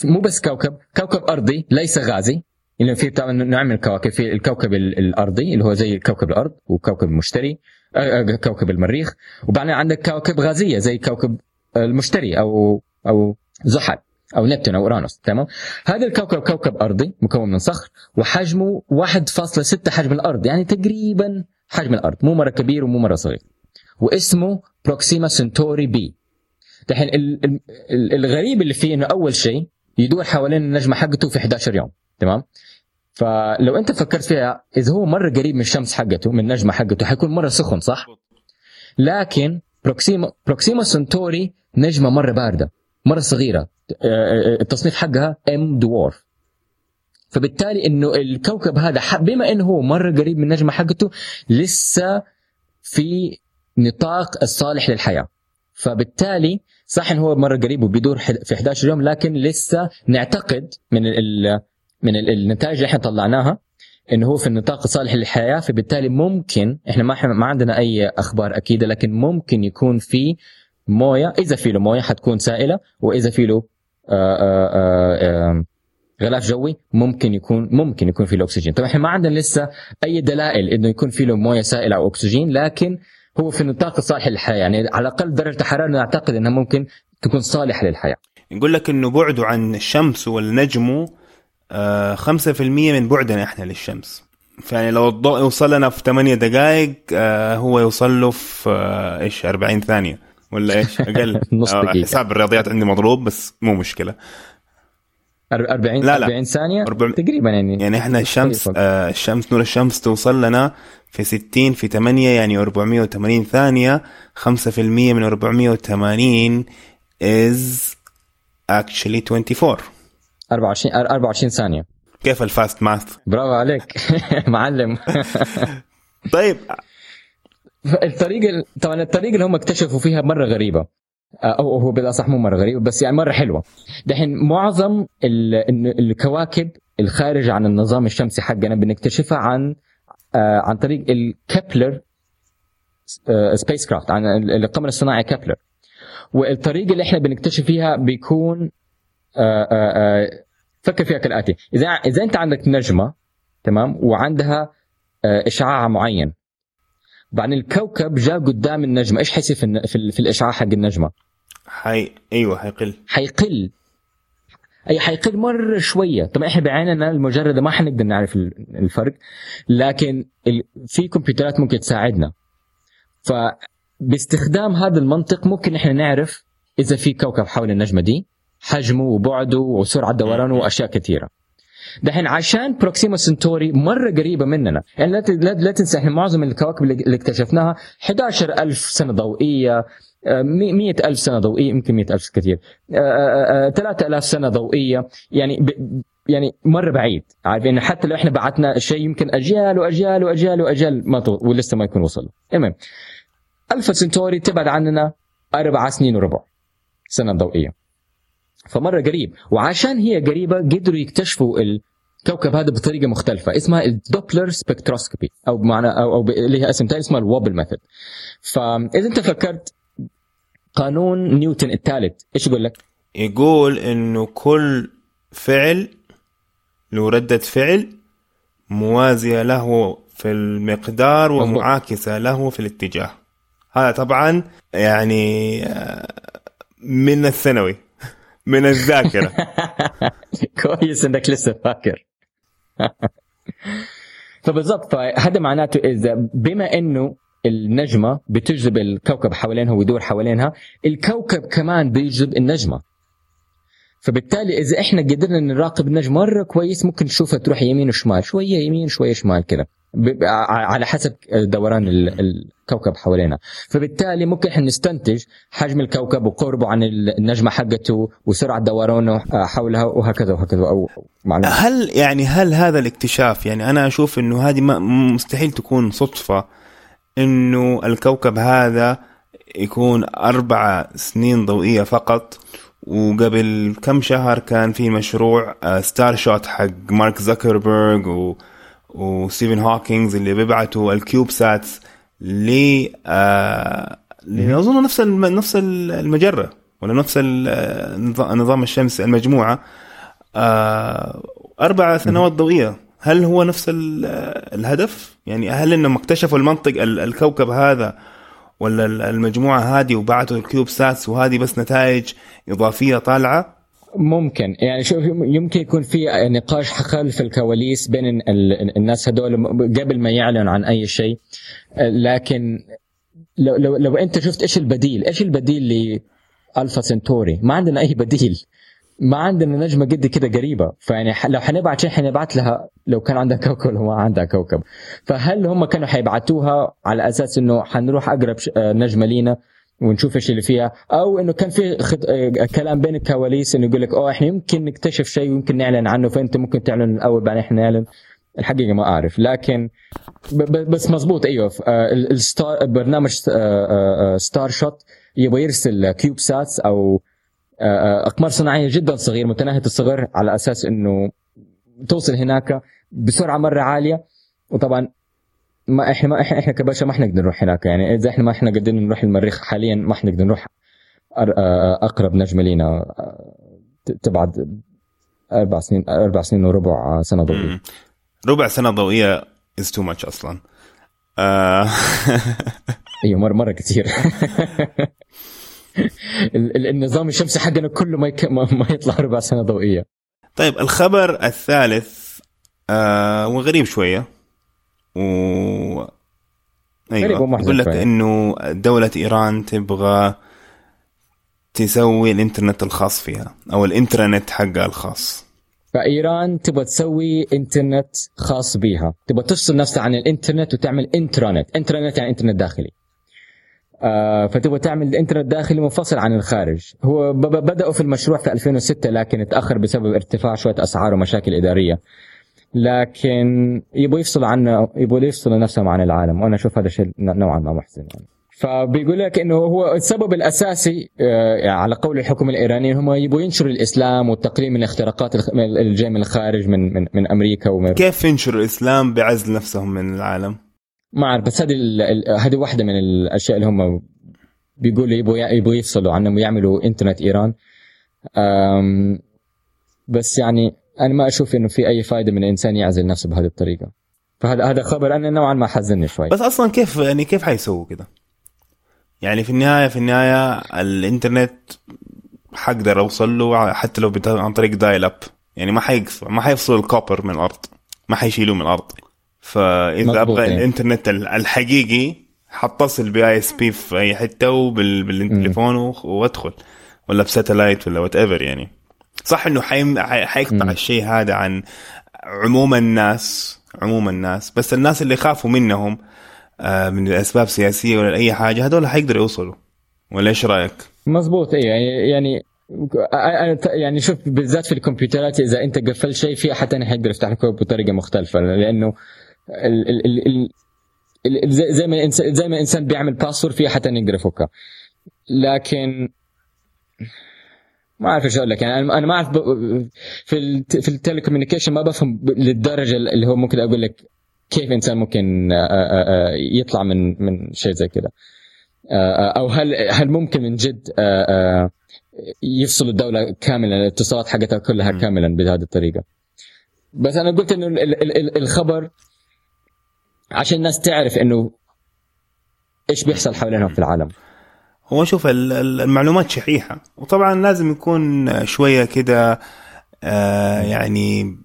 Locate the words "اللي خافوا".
484.82-485.30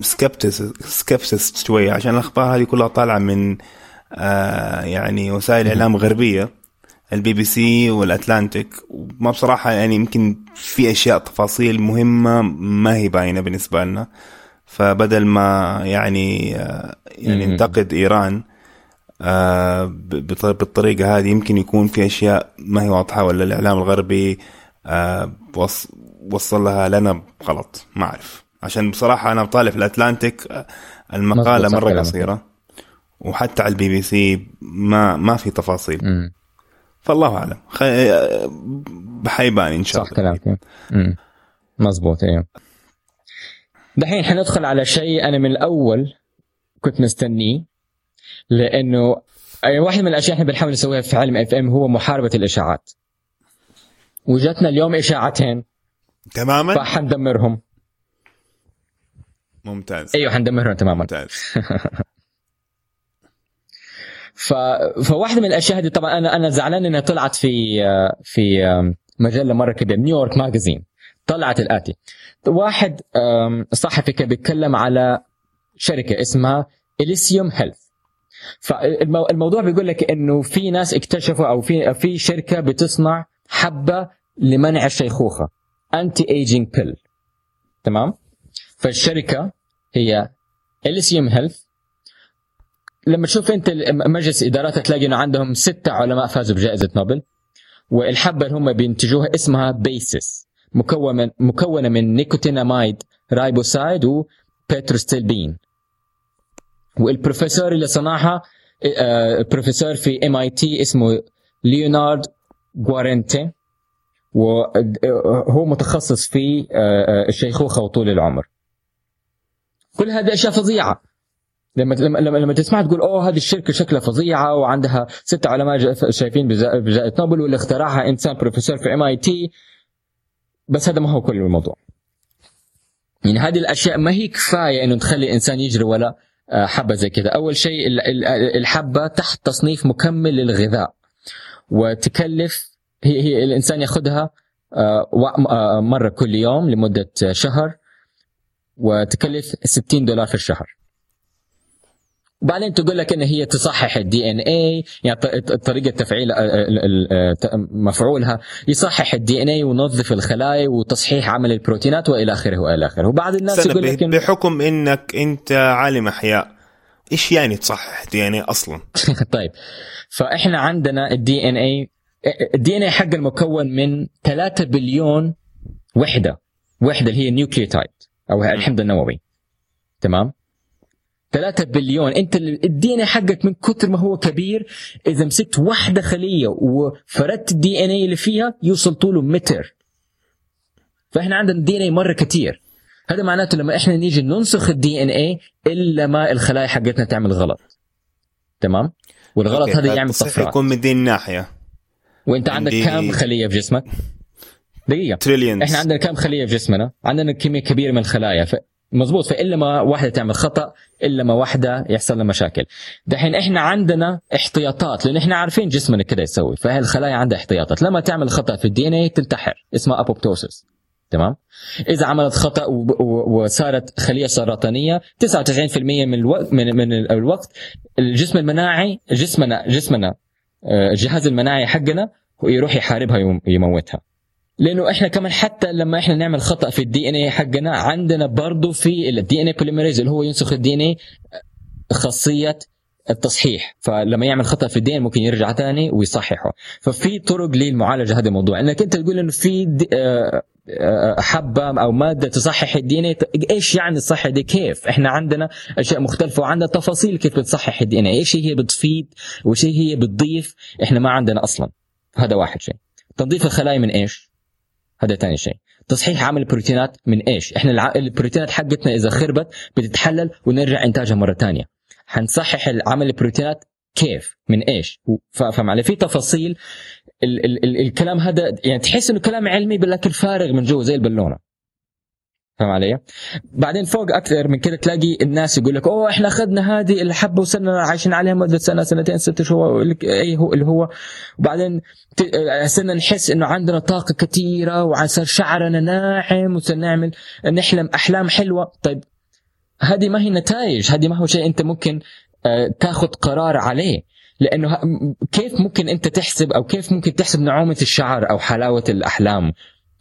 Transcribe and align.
skeptics 0.00 0.62
skeptics 0.80 1.64
شوية 1.66 1.92
عشان 1.92 2.14
الأخبار 2.14 2.56
هذه 2.56 2.64
كلها 2.64 2.88
طالعة 2.88 3.18
من 3.18 3.56
آه 4.12 4.80
يعني 4.80 5.30
وسائل 5.32 5.68
إعلام 5.68 5.96
غربية 5.96 6.48
البي 7.12 7.32
بي 7.32 7.44
سي 7.44 7.90
والأتلانتيك. 7.90 8.74
وما 8.90 9.30
بصراحة 9.30 9.70
يعني 9.72 9.94
يمكن 9.94 10.36
في 10.54 10.90
أشياء 10.90 11.18
تفاصيل 11.18 11.80
مهمة 11.82 12.42
ما 12.42 12.96
هي 12.96 13.08
باينة 13.08 13.40
بالنسبة 13.40 13.84
لنا. 13.84 14.06
فبدل 14.66 15.24
ما 15.26 15.80
يعني 15.84 16.56
آه 16.56 16.96
يعني. 17.18 17.46
ننتقد 17.46 17.92
إيران 17.92 18.42
بالطريقة 19.20 21.18
هذه 21.18 21.28
يمكن 21.28 21.56
يكون 21.58 21.86
في 21.86 22.06
أشياء 22.06 22.52
ما 22.58 22.82
هي 22.82 22.88
واضحة 22.88 23.24
ولا 23.24 23.44
الإعلام 23.44 23.78
الغربي 23.78 24.38
آه 24.86 25.32
وص- 25.56 25.88
وصلها 26.32 26.88
لنا 26.88 27.22
غلط. 27.44 27.86
ما 27.96 28.04
أعرف. 28.04 28.44
عشان 28.62 28.90
بصراحة 28.90 29.32
أنا 29.32 29.44
طالع 29.44 29.70
في 29.70 29.76
الأتلانتيك 29.76 30.46
آه، 30.50 30.66
المقالة 31.14 31.68
صح 31.68 31.74
مرة 31.74 31.84
كلامك. 31.90 31.98
قصيرة 31.98 32.46
وحتى 33.20 33.62
على 33.62 33.72
البي 33.72 33.88
بي 33.88 34.02
سي 34.02 34.46
ما 34.60 35.16
ما 35.16 35.36
في 35.36 35.50
تفاصيل. 35.50 36.00
مم. 36.02 36.32
فالله 37.00 37.36
أعلم. 37.36 37.56
خ... 37.68 37.82
آه، 37.82 38.50
حيبان 39.26 39.72
إن 39.72 39.84
شاء 39.84 40.04
صح 40.04 40.10
الله. 40.18 40.36
كلامك. 40.36 40.58
مم. 40.90 41.16
مزبوط 41.78 42.22
أيوه 42.24 42.46
دحين 43.96 44.24
حندخل 44.24 44.64
على 44.64 44.84
شيء 44.84 45.28
أنا 45.28 45.38
من 45.38 45.50
الأول 45.50 46.12
كنت 46.80 47.00
مستنيه. 47.00 47.64
لأنه 48.50 49.16
واحدة 49.78 50.02
من 50.02 50.08
الأشياء 50.08 50.34
إحنا 50.34 50.44
بنحاول 50.44 50.72
نسويها 50.72 51.00
في 51.00 51.16
علم 51.16 51.36
اف 51.36 51.54
ام 51.54 51.68
هو 51.68 51.88
محاربة 51.88 52.30
الإشاعات. 52.34 52.90
وجاتنا 54.26 54.68
اليوم 54.68 54.94
إشاعتين. 54.94 55.64
تماما؟ 56.34 56.74
فحندمرهم. 56.74 57.60
ممتاز. 59.64 60.16
أيوه 60.16 60.32
حندمرهم 60.32 60.72
تماما. 60.72 61.00
ممتاز. 61.00 61.28
ف... 64.34 64.54
فواحده 65.02 65.40
من 65.40 65.46
الأشياء 65.46 65.78
هذه 65.78 65.88
طبعا 65.88 66.18
أنا 66.18 66.36
أنا 66.36 66.50
زعلان 66.50 66.86
إنها 66.86 67.00
طلعت 67.00 67.36
في 67.36 67.80
في 68.24 68.62
مجلة 69.18 69.54
مرة 69.54 69.72
كبيرة 69.72 69.98
New 69.98 70.14
York 70.14 70.36
Magazine 70.36 70.84
طلعت 71.26 71.60
الآتي. 71.60 71.96
واحد 72.46 73.00
صحفي 73.72 74.12
كان 74.12 74.28
بيتكلم 74.28 74.76
على 74.76 75.20
شركة 75.76 76.20
اسمها 76.20 76.66
Elysium 77.00 77.50
Health 77.52 77.85
فالموضوع 78.60 79.62
بيقول 79.62 79.86
لك 79.86 80.10
إنه 80.10 80.42
في 80.42 80.70
ناس 80.70 80.94
اكتشفوا 80.94 81.46
أو 81.46 81.60
في 81.60 81.94
في 81.94 82.18
شركة 82.18 82.60
بتصنع 82.60 83.26
حبة 83.48 84.08
لمنع 84.38 84.86
الشيخوخة 84.86 85.48
anti 85.94 86.28
aging 86.28 86.68
pill 86.68 86.96
تمام؟ 87.84 88.14
فالشركة 88.76 89.52
هي 89.94 90.28
Elysium 90.86 91.28
Health 91.28 91.60
لما 93.06 93.26
تشوف 93.26 93.50
أنت 93.50 93.70
مجلس 94.06 94.42
ادارات 94.42 94.78
تلاقي 94.78 95.06
إنه 95.06 95.16
عندهم 95.16 95.54
ستة 95.54 95.92
علماء 95.92 96.26
فازوا 96.26 96.56
بجائزة 96.56 96.88
نوبل 96.96 97.22
والحبة 97.90 98.46
اللي 98.46 98.58
هم 98.58 98.72
بينتجوها 98.72 99.34
اسمها 99.34 99.70
Basis 99.70 100.46
مكونه 100.72 101.30
مكونة 101.38 101.88
من 101.88 102.14
nicotinamide 102.14 103.02
riboside 103.32 104.04
و 104.04 104.15
pterostilbene 104.15 105.56
والبروفيسور 107.00 107.72
اللي 107.72 107.86
صنعها 107.86 108.42
آه، 108.98 109.42
بروفيسور 109.42 109.94
في 109.94 110.26
MIT 110.26 110.80
اسمه 110.82 111.22
ليونارد 111.64 112.26
جوارنتي 112.74 113.50
وهو 114.32 115.64
متخصص 115.64 116.28
في 116.28 116.66
آه، 116.72 116.74
آه، 116.74 117.28
الشيخوخة 117.28 117.82
وطول 117.82 118.08
العمر. 118.08 118.46
كل 119.98 120.10
هذه 120.10 120.32
أشياء 120.32 120.52
فظيعة. 120.52 121.02
لما 121.76 121.94
لما 121.94 122.18
لما, 122.38 122.52
تسمع 122.52 122.82
تقول 122.82 123.00
أوه 123.00 123.28
هذه 123.28 123.36
الشركة 123.36 123.72
شكلها 123.72 124.00
فظيعة 124.00 124.54
وعندها 124.54 125.06
ستة 125.24 125.50
علماء 125.50 125.78
فايزين 126.10 126.48
بجا- 126.48 126.78
بجائزة 126.78 127.14
نوبل 127.18 127.40
واللي 127.40 127.56
اخترعها 127.56 128.08
إنسان 128.08 128.34
بروفيسور 128.36 128.76
في 128.76 128.94
MIT 128.94 129.50
بس 130.68 130.88
هذا 130.88 131.00
ما 131.00 131.10
هو 131.10 131.22
كل 131.22 131.36
الموضوع. 131.36 131.76
يعني 133.24 133.38
هذه 133.38 133.58
الأشياء 133.58 133.98
ما 133.98 134.10
هي 134.10 134.28
كفاية 134.28 134.84
إنه 134.84 134.98
تخلي 134.98 135.26
الإنسان 135.26 135.60
يجري 135.60 135.84
ورا 135.84 136.06
آه، 136.06 136.16
حبة 136.52 136.94
زي 136.94 137.10
كذا. 137.10 137.28
أول 137.28 137.56
شيء 137.56 137.86
ال- 137.86 138.00
ال- 138.00 138.56
الحبة 138.56 139.06
تحت 139.06 139.46
تصنيف 139.46 139.86
مكمل 139.86 140.36
للغذاء. 140.36 140.94
وتكلف 141.70 142.70
هي, 143.04 143.20
هي 143.22 143.44
الإنسان 143.44 143.80
ياخذها 143.82 144.30
آه، 144.72 145.08
آه، 145.50 145.80
مرة 145.80 146.08
كل 146.08 146.34
يوم 146.34 146.70
لمدة 146.70 147.10
شهر 147.32 147.74
وتكلف 148.76 149.54
60 149.64 150.04
دولار 150.04 150.26
في 150.26 150.34
الشهر. 150.34 150.76
وبعدين 152.42 152.72
تقول 152.74 152.98
لك 152.98 153.12
إن 153.12 153.22
هي 153.22 153.46
تصحح 153.46 153.96
ال 153.96 154.30
DNA 154.30 154.84
يعني 155.04 155.20
طريقة 155.40 155.90
تفعيل 155.90 156.32
آه، 156.32 156.36
آه، 157.12 157.32
ت- 157.32 157.50
مفعولها 157.70 158.38
يصحح 158.68 159.14
ال 159.14 159.42
DNA 159.42 159.62
وينظف 159.64 160.12
الخلايا 160.12 160.68
وتصحيح 160.68 161.28
عمل 161.28 161.52
البروتينات 161.52 162.08
وإلى 162.08 162.32
آخره 162.32 162.58
وإلى 162.58 162.86
آخره. 162.86 163.08
وبعض 163.08 163.34
الناس 163.34 163.66
يقول 163.66 163.82
لك 163.82 164.04
إن- 164.04 164.06
بحكم 164.08 164.60
إنك 164.60 165.12
أنت 165.16 165.52
عالم 165.52 166.08
أحياء 166.08 166.56
إيش 167.12 167.32
يعني 167.32 167.56
تصحح 167.56 168.04
DNA 168.12 168.34
أصلا؟ 168.34 168.80
طيب 169.32 169.50
فإحنا 170.08 170.58
عندنا 170.58 171.10
ال 171.10 171.48
DNA 171.48 171.90
ال 172.54 172.76
DNA 172.76 172.90
حق 172.90 173.14
المكون 173.14 173.66
من 173.66 174.06
3 174.24 174.64
بليون 174.64 175.34
وحدة 175.96 176.40
وحدة 176.82 177.10
اللي 177.10 177.22
هي 177.24 177.28
ال 177.28 177.34
nucleotide 177.34 177.90
أو 178.30 178.44
الحمض 178.44 178.80
النووي. 178.80 179.20
تمام؟ 180.00 180.32
3 181.32 181.64
بليون. 181.64 182.12
انت 182.12 182.36
ال 182.36 182.94
DNA 182.94 183.06
حقك 183.06 183.44
من 183.44 183.54
كثر 183.54 183.88
ما 183.88 183.98
هو 183.98 184.16
كبير 184.16 184.66
إذا 185.06 185.24
مسكت 185.24 185.58
واحدة 185.58 186.02
خلية 186.02 186.48
وفردت 186.48 187.52
ال 187.52 187.84
DNA 187.84 188.04
اللي 188.04 188.16
فيها 188.16 188.54
يوصل 188.62 188.94
طوله 188.94 189.22
متر. 189.22 189.74
فإحنا 191.10 191.36
عندنا 191.36 191.64
DNA 191.64 191.90
مرة 191.90 192.12
كثير 192.12 192.60
هذا 193.10 193.22
معناته 193.22 193.58
لما 193.58 193.76
إحنا 193.76 193.96
نيجي 193.96 194.22
ننسخ 194.22 194.70
ال 194.70 195.02
DNA 195.02 195.38
إلا 195.66 196.06
ما 196.06 196.32
الخلايا 196.32 196.66
حقتنا 196.66 197.04
تعمل 197.04 197.32
غلط. 197.32 197.60
تمام؟ 198.60 198.92
والغلط 199.36 199.68
هذا 199.76 199.94
يعمل 199.94 200.14
طفرات. 200.14 200.48
يكون 200.48 200.64
من 200.64 200.80
دي 200.80 200.92
الناحيه 200.92 201.48
وأنت 202.26 202.48
عندك 202.48 202.70
دي- 202.70 202.84
كم 202.84 203.10
خلية 203.12 203.48
في 203.48 203.56
جسمك؟ 203.58 203.84
دقيقة. 204.88 205.16
trillions 205.16 205.62
إحنا 205.62 205.78
عندنا 205.78 205.98
كم 205.98 206.14
خلية 206.14 206.46
في 206.46 206.54
جسمنا؟ 206.54 206.90
عندنا 207.04 207.32
كمية 207.32 207.60
كبيرة 207.62 207.92
من 207.92 207.98
الخلايا. 207.98 208.44
ف... 208.44 208.54
مزبوط 208.96 209.26
فإلا 209.26 209.56
ما 209.56 209.80
واحدة 209.80 210.08
تعمل 210.10 210.34
خطأ 210.34 210.72
إلا 211.02 211.24
ما 211.24 211.34
واحدة 211.34 211.84
يحصل 211.88 212.16
لها 212.16 212.24
مشاكل. 212.24 212.64
دحين 213.06 213.34
إحنا 213.34 213.60
عندنا 213.60 214.20
احتياطات 214.34 215.06
لأن 215.06 215.16
إحنا 215.16 215.36
عارفين 215.36 215.68
جسمنا 215.68 216.02
كده 216.02 216.22
يسوي. 216.22 216.56
فهي 216.56 216.78
الخلايا 216.78 217.14
عندها 217.14 217.38
احتياطات؟ 217.38 217.82
لما 217.82 218.00
تعمل 218.00 218.30
خطأ 218.30 218.56
في 218.56 218.64
ال 218.64 218.88
DNA 218.88 219.08
تنتحر 219.08 219.66
اسمها 219.74 220.00
apoptosis 220.00 220.66
تمام؟ 221.10 221.36
إذا 221.88 222.06
عملت 222.06 222.34
خطأ. 222.34 222.64
وصارت 223.26 224.00
خلية 224.00 224.26
سرطانية 224.26 225.00
99% 225.24 225.78
من 225.80 226.14
الوقت 226.14 226.52
من, 226.52 226.76
من 226.76 226.92
الوقت 226.92 227.52
الجسم 227.98 228.38
المناعي 228.38 229.00
جسمنا 229.10 229.68
جسمنا 229.68 230.14
آه، 230.64 230.90
الجهاز 230.90 231.26
المناعي 231.26 231.66
حقنا 231.66 232.08
يروح 232.44 232.76
يحاربها 232.76 233.18
يم- 233.18 233.40
يموتها. 233.46 234.00
لأنه 234.58 234.90
إحنا 234.90 235.08
كمان 235.08 235.32
حتى 235.32 235.72
لما 235.72 235.98
إحنا 235.98 236.14
نعمل 236.14 236.40
خطأ 236.40 236.70
في 236.70 236.82
ال 236.82 237.08
DNA 237.08 237.30
حقنا 237.30 237.76
عندنا 237.76 238.26
برضه 238.26 238.72
في 238.72 239.08
ال 239.08 239.42
DNA 239.42 239.46
polymerase 239.46 239.98
اللي 240.00 240.10
هو 240.10 240.22
ينسخ 240.22 240.52
ال 240.52 240.74
DNA 240.74 240.96
خاصية 241.92 242.58
التصحيح. 243.10 243.76
فلما 243.80 244.26
يعمل 244.26 244.44
خطأ 244.44 244.68
في 244.68 244.76
ال 244.76 244.96
DNA 244.96 245.02
ممكن 245.02 245.22
يرجع 245.22 245.52
ثاني 245.52 245.90
ويصححه. 245.90 246.52
ففي 246.80 247.18
طرق 247.18 247.50
للمعالجة 247.50 248.18
هذا 248.18 248.28
الموضوع. 248.28 248.60
إنك 248.60 248.82
أنت 248.82 248.96
تقول 248.96 249.18
إنه 249.18 249.30
في 249.30 249.78
آه، 249.92 250.42
آه، 250.80 251.20
حبة 251.20 251.80
أو 251.82 251.92
مادة 251.92 252.28
تصحح 252.28 252.76
ال 252.76 252.98
DNA 252.98 253.16
إيش 253.50 253.74
يعني 253.74 253.96
تصحح 253.96 254.28
دي؟ 254.28 254.42
كيف؟ 254.42 254.86
إحنا 254.86 255.10
عندنا 255.10 255.48
أشياء 255.78 256.00
مختلفة 256.00 256.42
وعندنا 256.42 256.68
تفاصيل 256.68 257.18
كيف 257.18 257.36
بتصحح 257.36 257.82
الدي 257.82 257.98
إن 257.98 258.06
اي 258.06 258.18
إيش 258.18 258.36
هي 258.36 258.54
بتفيد 258.54 259.14
وإيش 259.44 259.64
هي 259.64 259.96
بتضيف؟ 259.96 260.54
إحنا 260.82 261.00
ما 261.00 261.10
عندنا 261.10 261.44
أصلا. 261.44 261.70
هذا 262.16 262.36
واحد 262.36 262.62
شيء. 262.62 262.76
تنظيف 263.16 263.46
الخلايا 263.46 263.78
من 263.78 263.90
إيش؟ 263.90 264.30
هذا 265.00 265.14
ثاني 265.14 265.36
شيء. 265.36 265.56
تصحيح 265.88 266.22
عمل 266.22 266.40
البروتينات 266.40 266.96
من 267.06 267.20
إيش؟ 267.20 267.52
إحنا 267.52 267.70
الع... 267.70 267.92
البروتينات 267.96 268.50
حقتنا 268.50 268.94
إذا 268.94 269.10
خربت 269.10 269.54
بتتحلل 269.76 270.30
ونرجع 270.46 270.84
إنتاجها 270.84 271.14
مرة 271.14 271.34
ثانية 271.34 271.64
حنصحح 272.06 272.68
عمل 272.86 273.06
البروتينات 273.06 273.64
كيف؟ 273.94 274.36
من 274.48 274.62
إيش؟ 274.62 275.00
فاهم 275.30 275.70
علي؟ 275.70 275.82
في 275.82 275.96
تفاصيل 275.96 276.56
ال... 277.22 277.44
ال... 277.44 277.64
ال... 277.64 277.80
الكلام 277.80 278.18
هذا 278.18 278.52
يعني 278.64 278.78
تحس 278.78 279.10
إنه 279.10 279.20
كلام 279.20 279.48
علمي 279.48 279.76
لكن 279.76 280.10
فارغ 280.10 280.52
من 280.52 280.62
جوا 280.62 280.82
زي 280.82 280.94
البالونة. 280.94 281.45
فاهم 282.58 282.70
علي؟ 282.70 282.98
بعدين 283.44 283.84
فوق 283.84 284.06
أكثر 284.16 284.48
من 284.48 284.58
كده 284.58 284.76
تلاقي 284.76 285.16
الناس 285.22 285.58
يقول 285.58 285.74
لك 285.74 285.86
أوه 285.86 286.10
إحنا 286.10 286.28
أخذنا 286.28 286.78
هذه 286.78 287.02
الحبة 287.02 287.40
وصرنا 287.40 287.80
عايشين 287.80 288.12
عليها 288.12 288.34
مدة 288.34 288.58
سنة 288.58 288.82
سنتين 288.82 289.18
ست 289.18 289.42
شهور 289.42 289.94
أي 290.04 290.36
هو 290.36 290.52
اللي 290.52 290.64
هو. 290.64 290.88
وبعدين 291.38 291.80
صرنا 292.64 292.94
نحس 292.94 293.30
إنه 293.30 293.46
عندنا 293.46 293.78
طاقة 293.78 294.14
كثيره 294.14 294.84
وصار 294.84 295.24
شعرنا 295.24 295.80
ناعم 295.80 296.56
وصرنا 296.56 296.86
نعمل 296.86 297.10
نحلم 297.52 297.88
أحلام 297.94 298.28
حلوة. 298.28 298.72
طيب 298.82 299.04
هذه 299.80 300.08
ما 300.08 300.20
هي 300.20 300.30
نتائج 300.30 300.90
هذه 300.90 301.08
ما 301.08 301.16
هو 301.16 301.26
شيء 301.26 301.46
أنت 301.46 301.62
ممكن 301.62 302.00
آه، 302.46 302.74
تاخذ 302.80 303.06
قرار 303.06 303.56
عليه. 303.56 304.02
لأنه 304.40 304.78
كيف 305.32 305.60
ممكن 305.60 305.88
أنت 305.88 306.08
تحسب 306.08 306.52
أو 306.52 306.64
كيف 306.64 306.92
ممكن 306.92 307.14
تحسب 307.14 307.40
نعومة 307.40 307.76
الشعر 307.82 308.30
أو 308.30 308.38
حلاوة 308.38 308.84
الأحلام؟ 308.88 309.52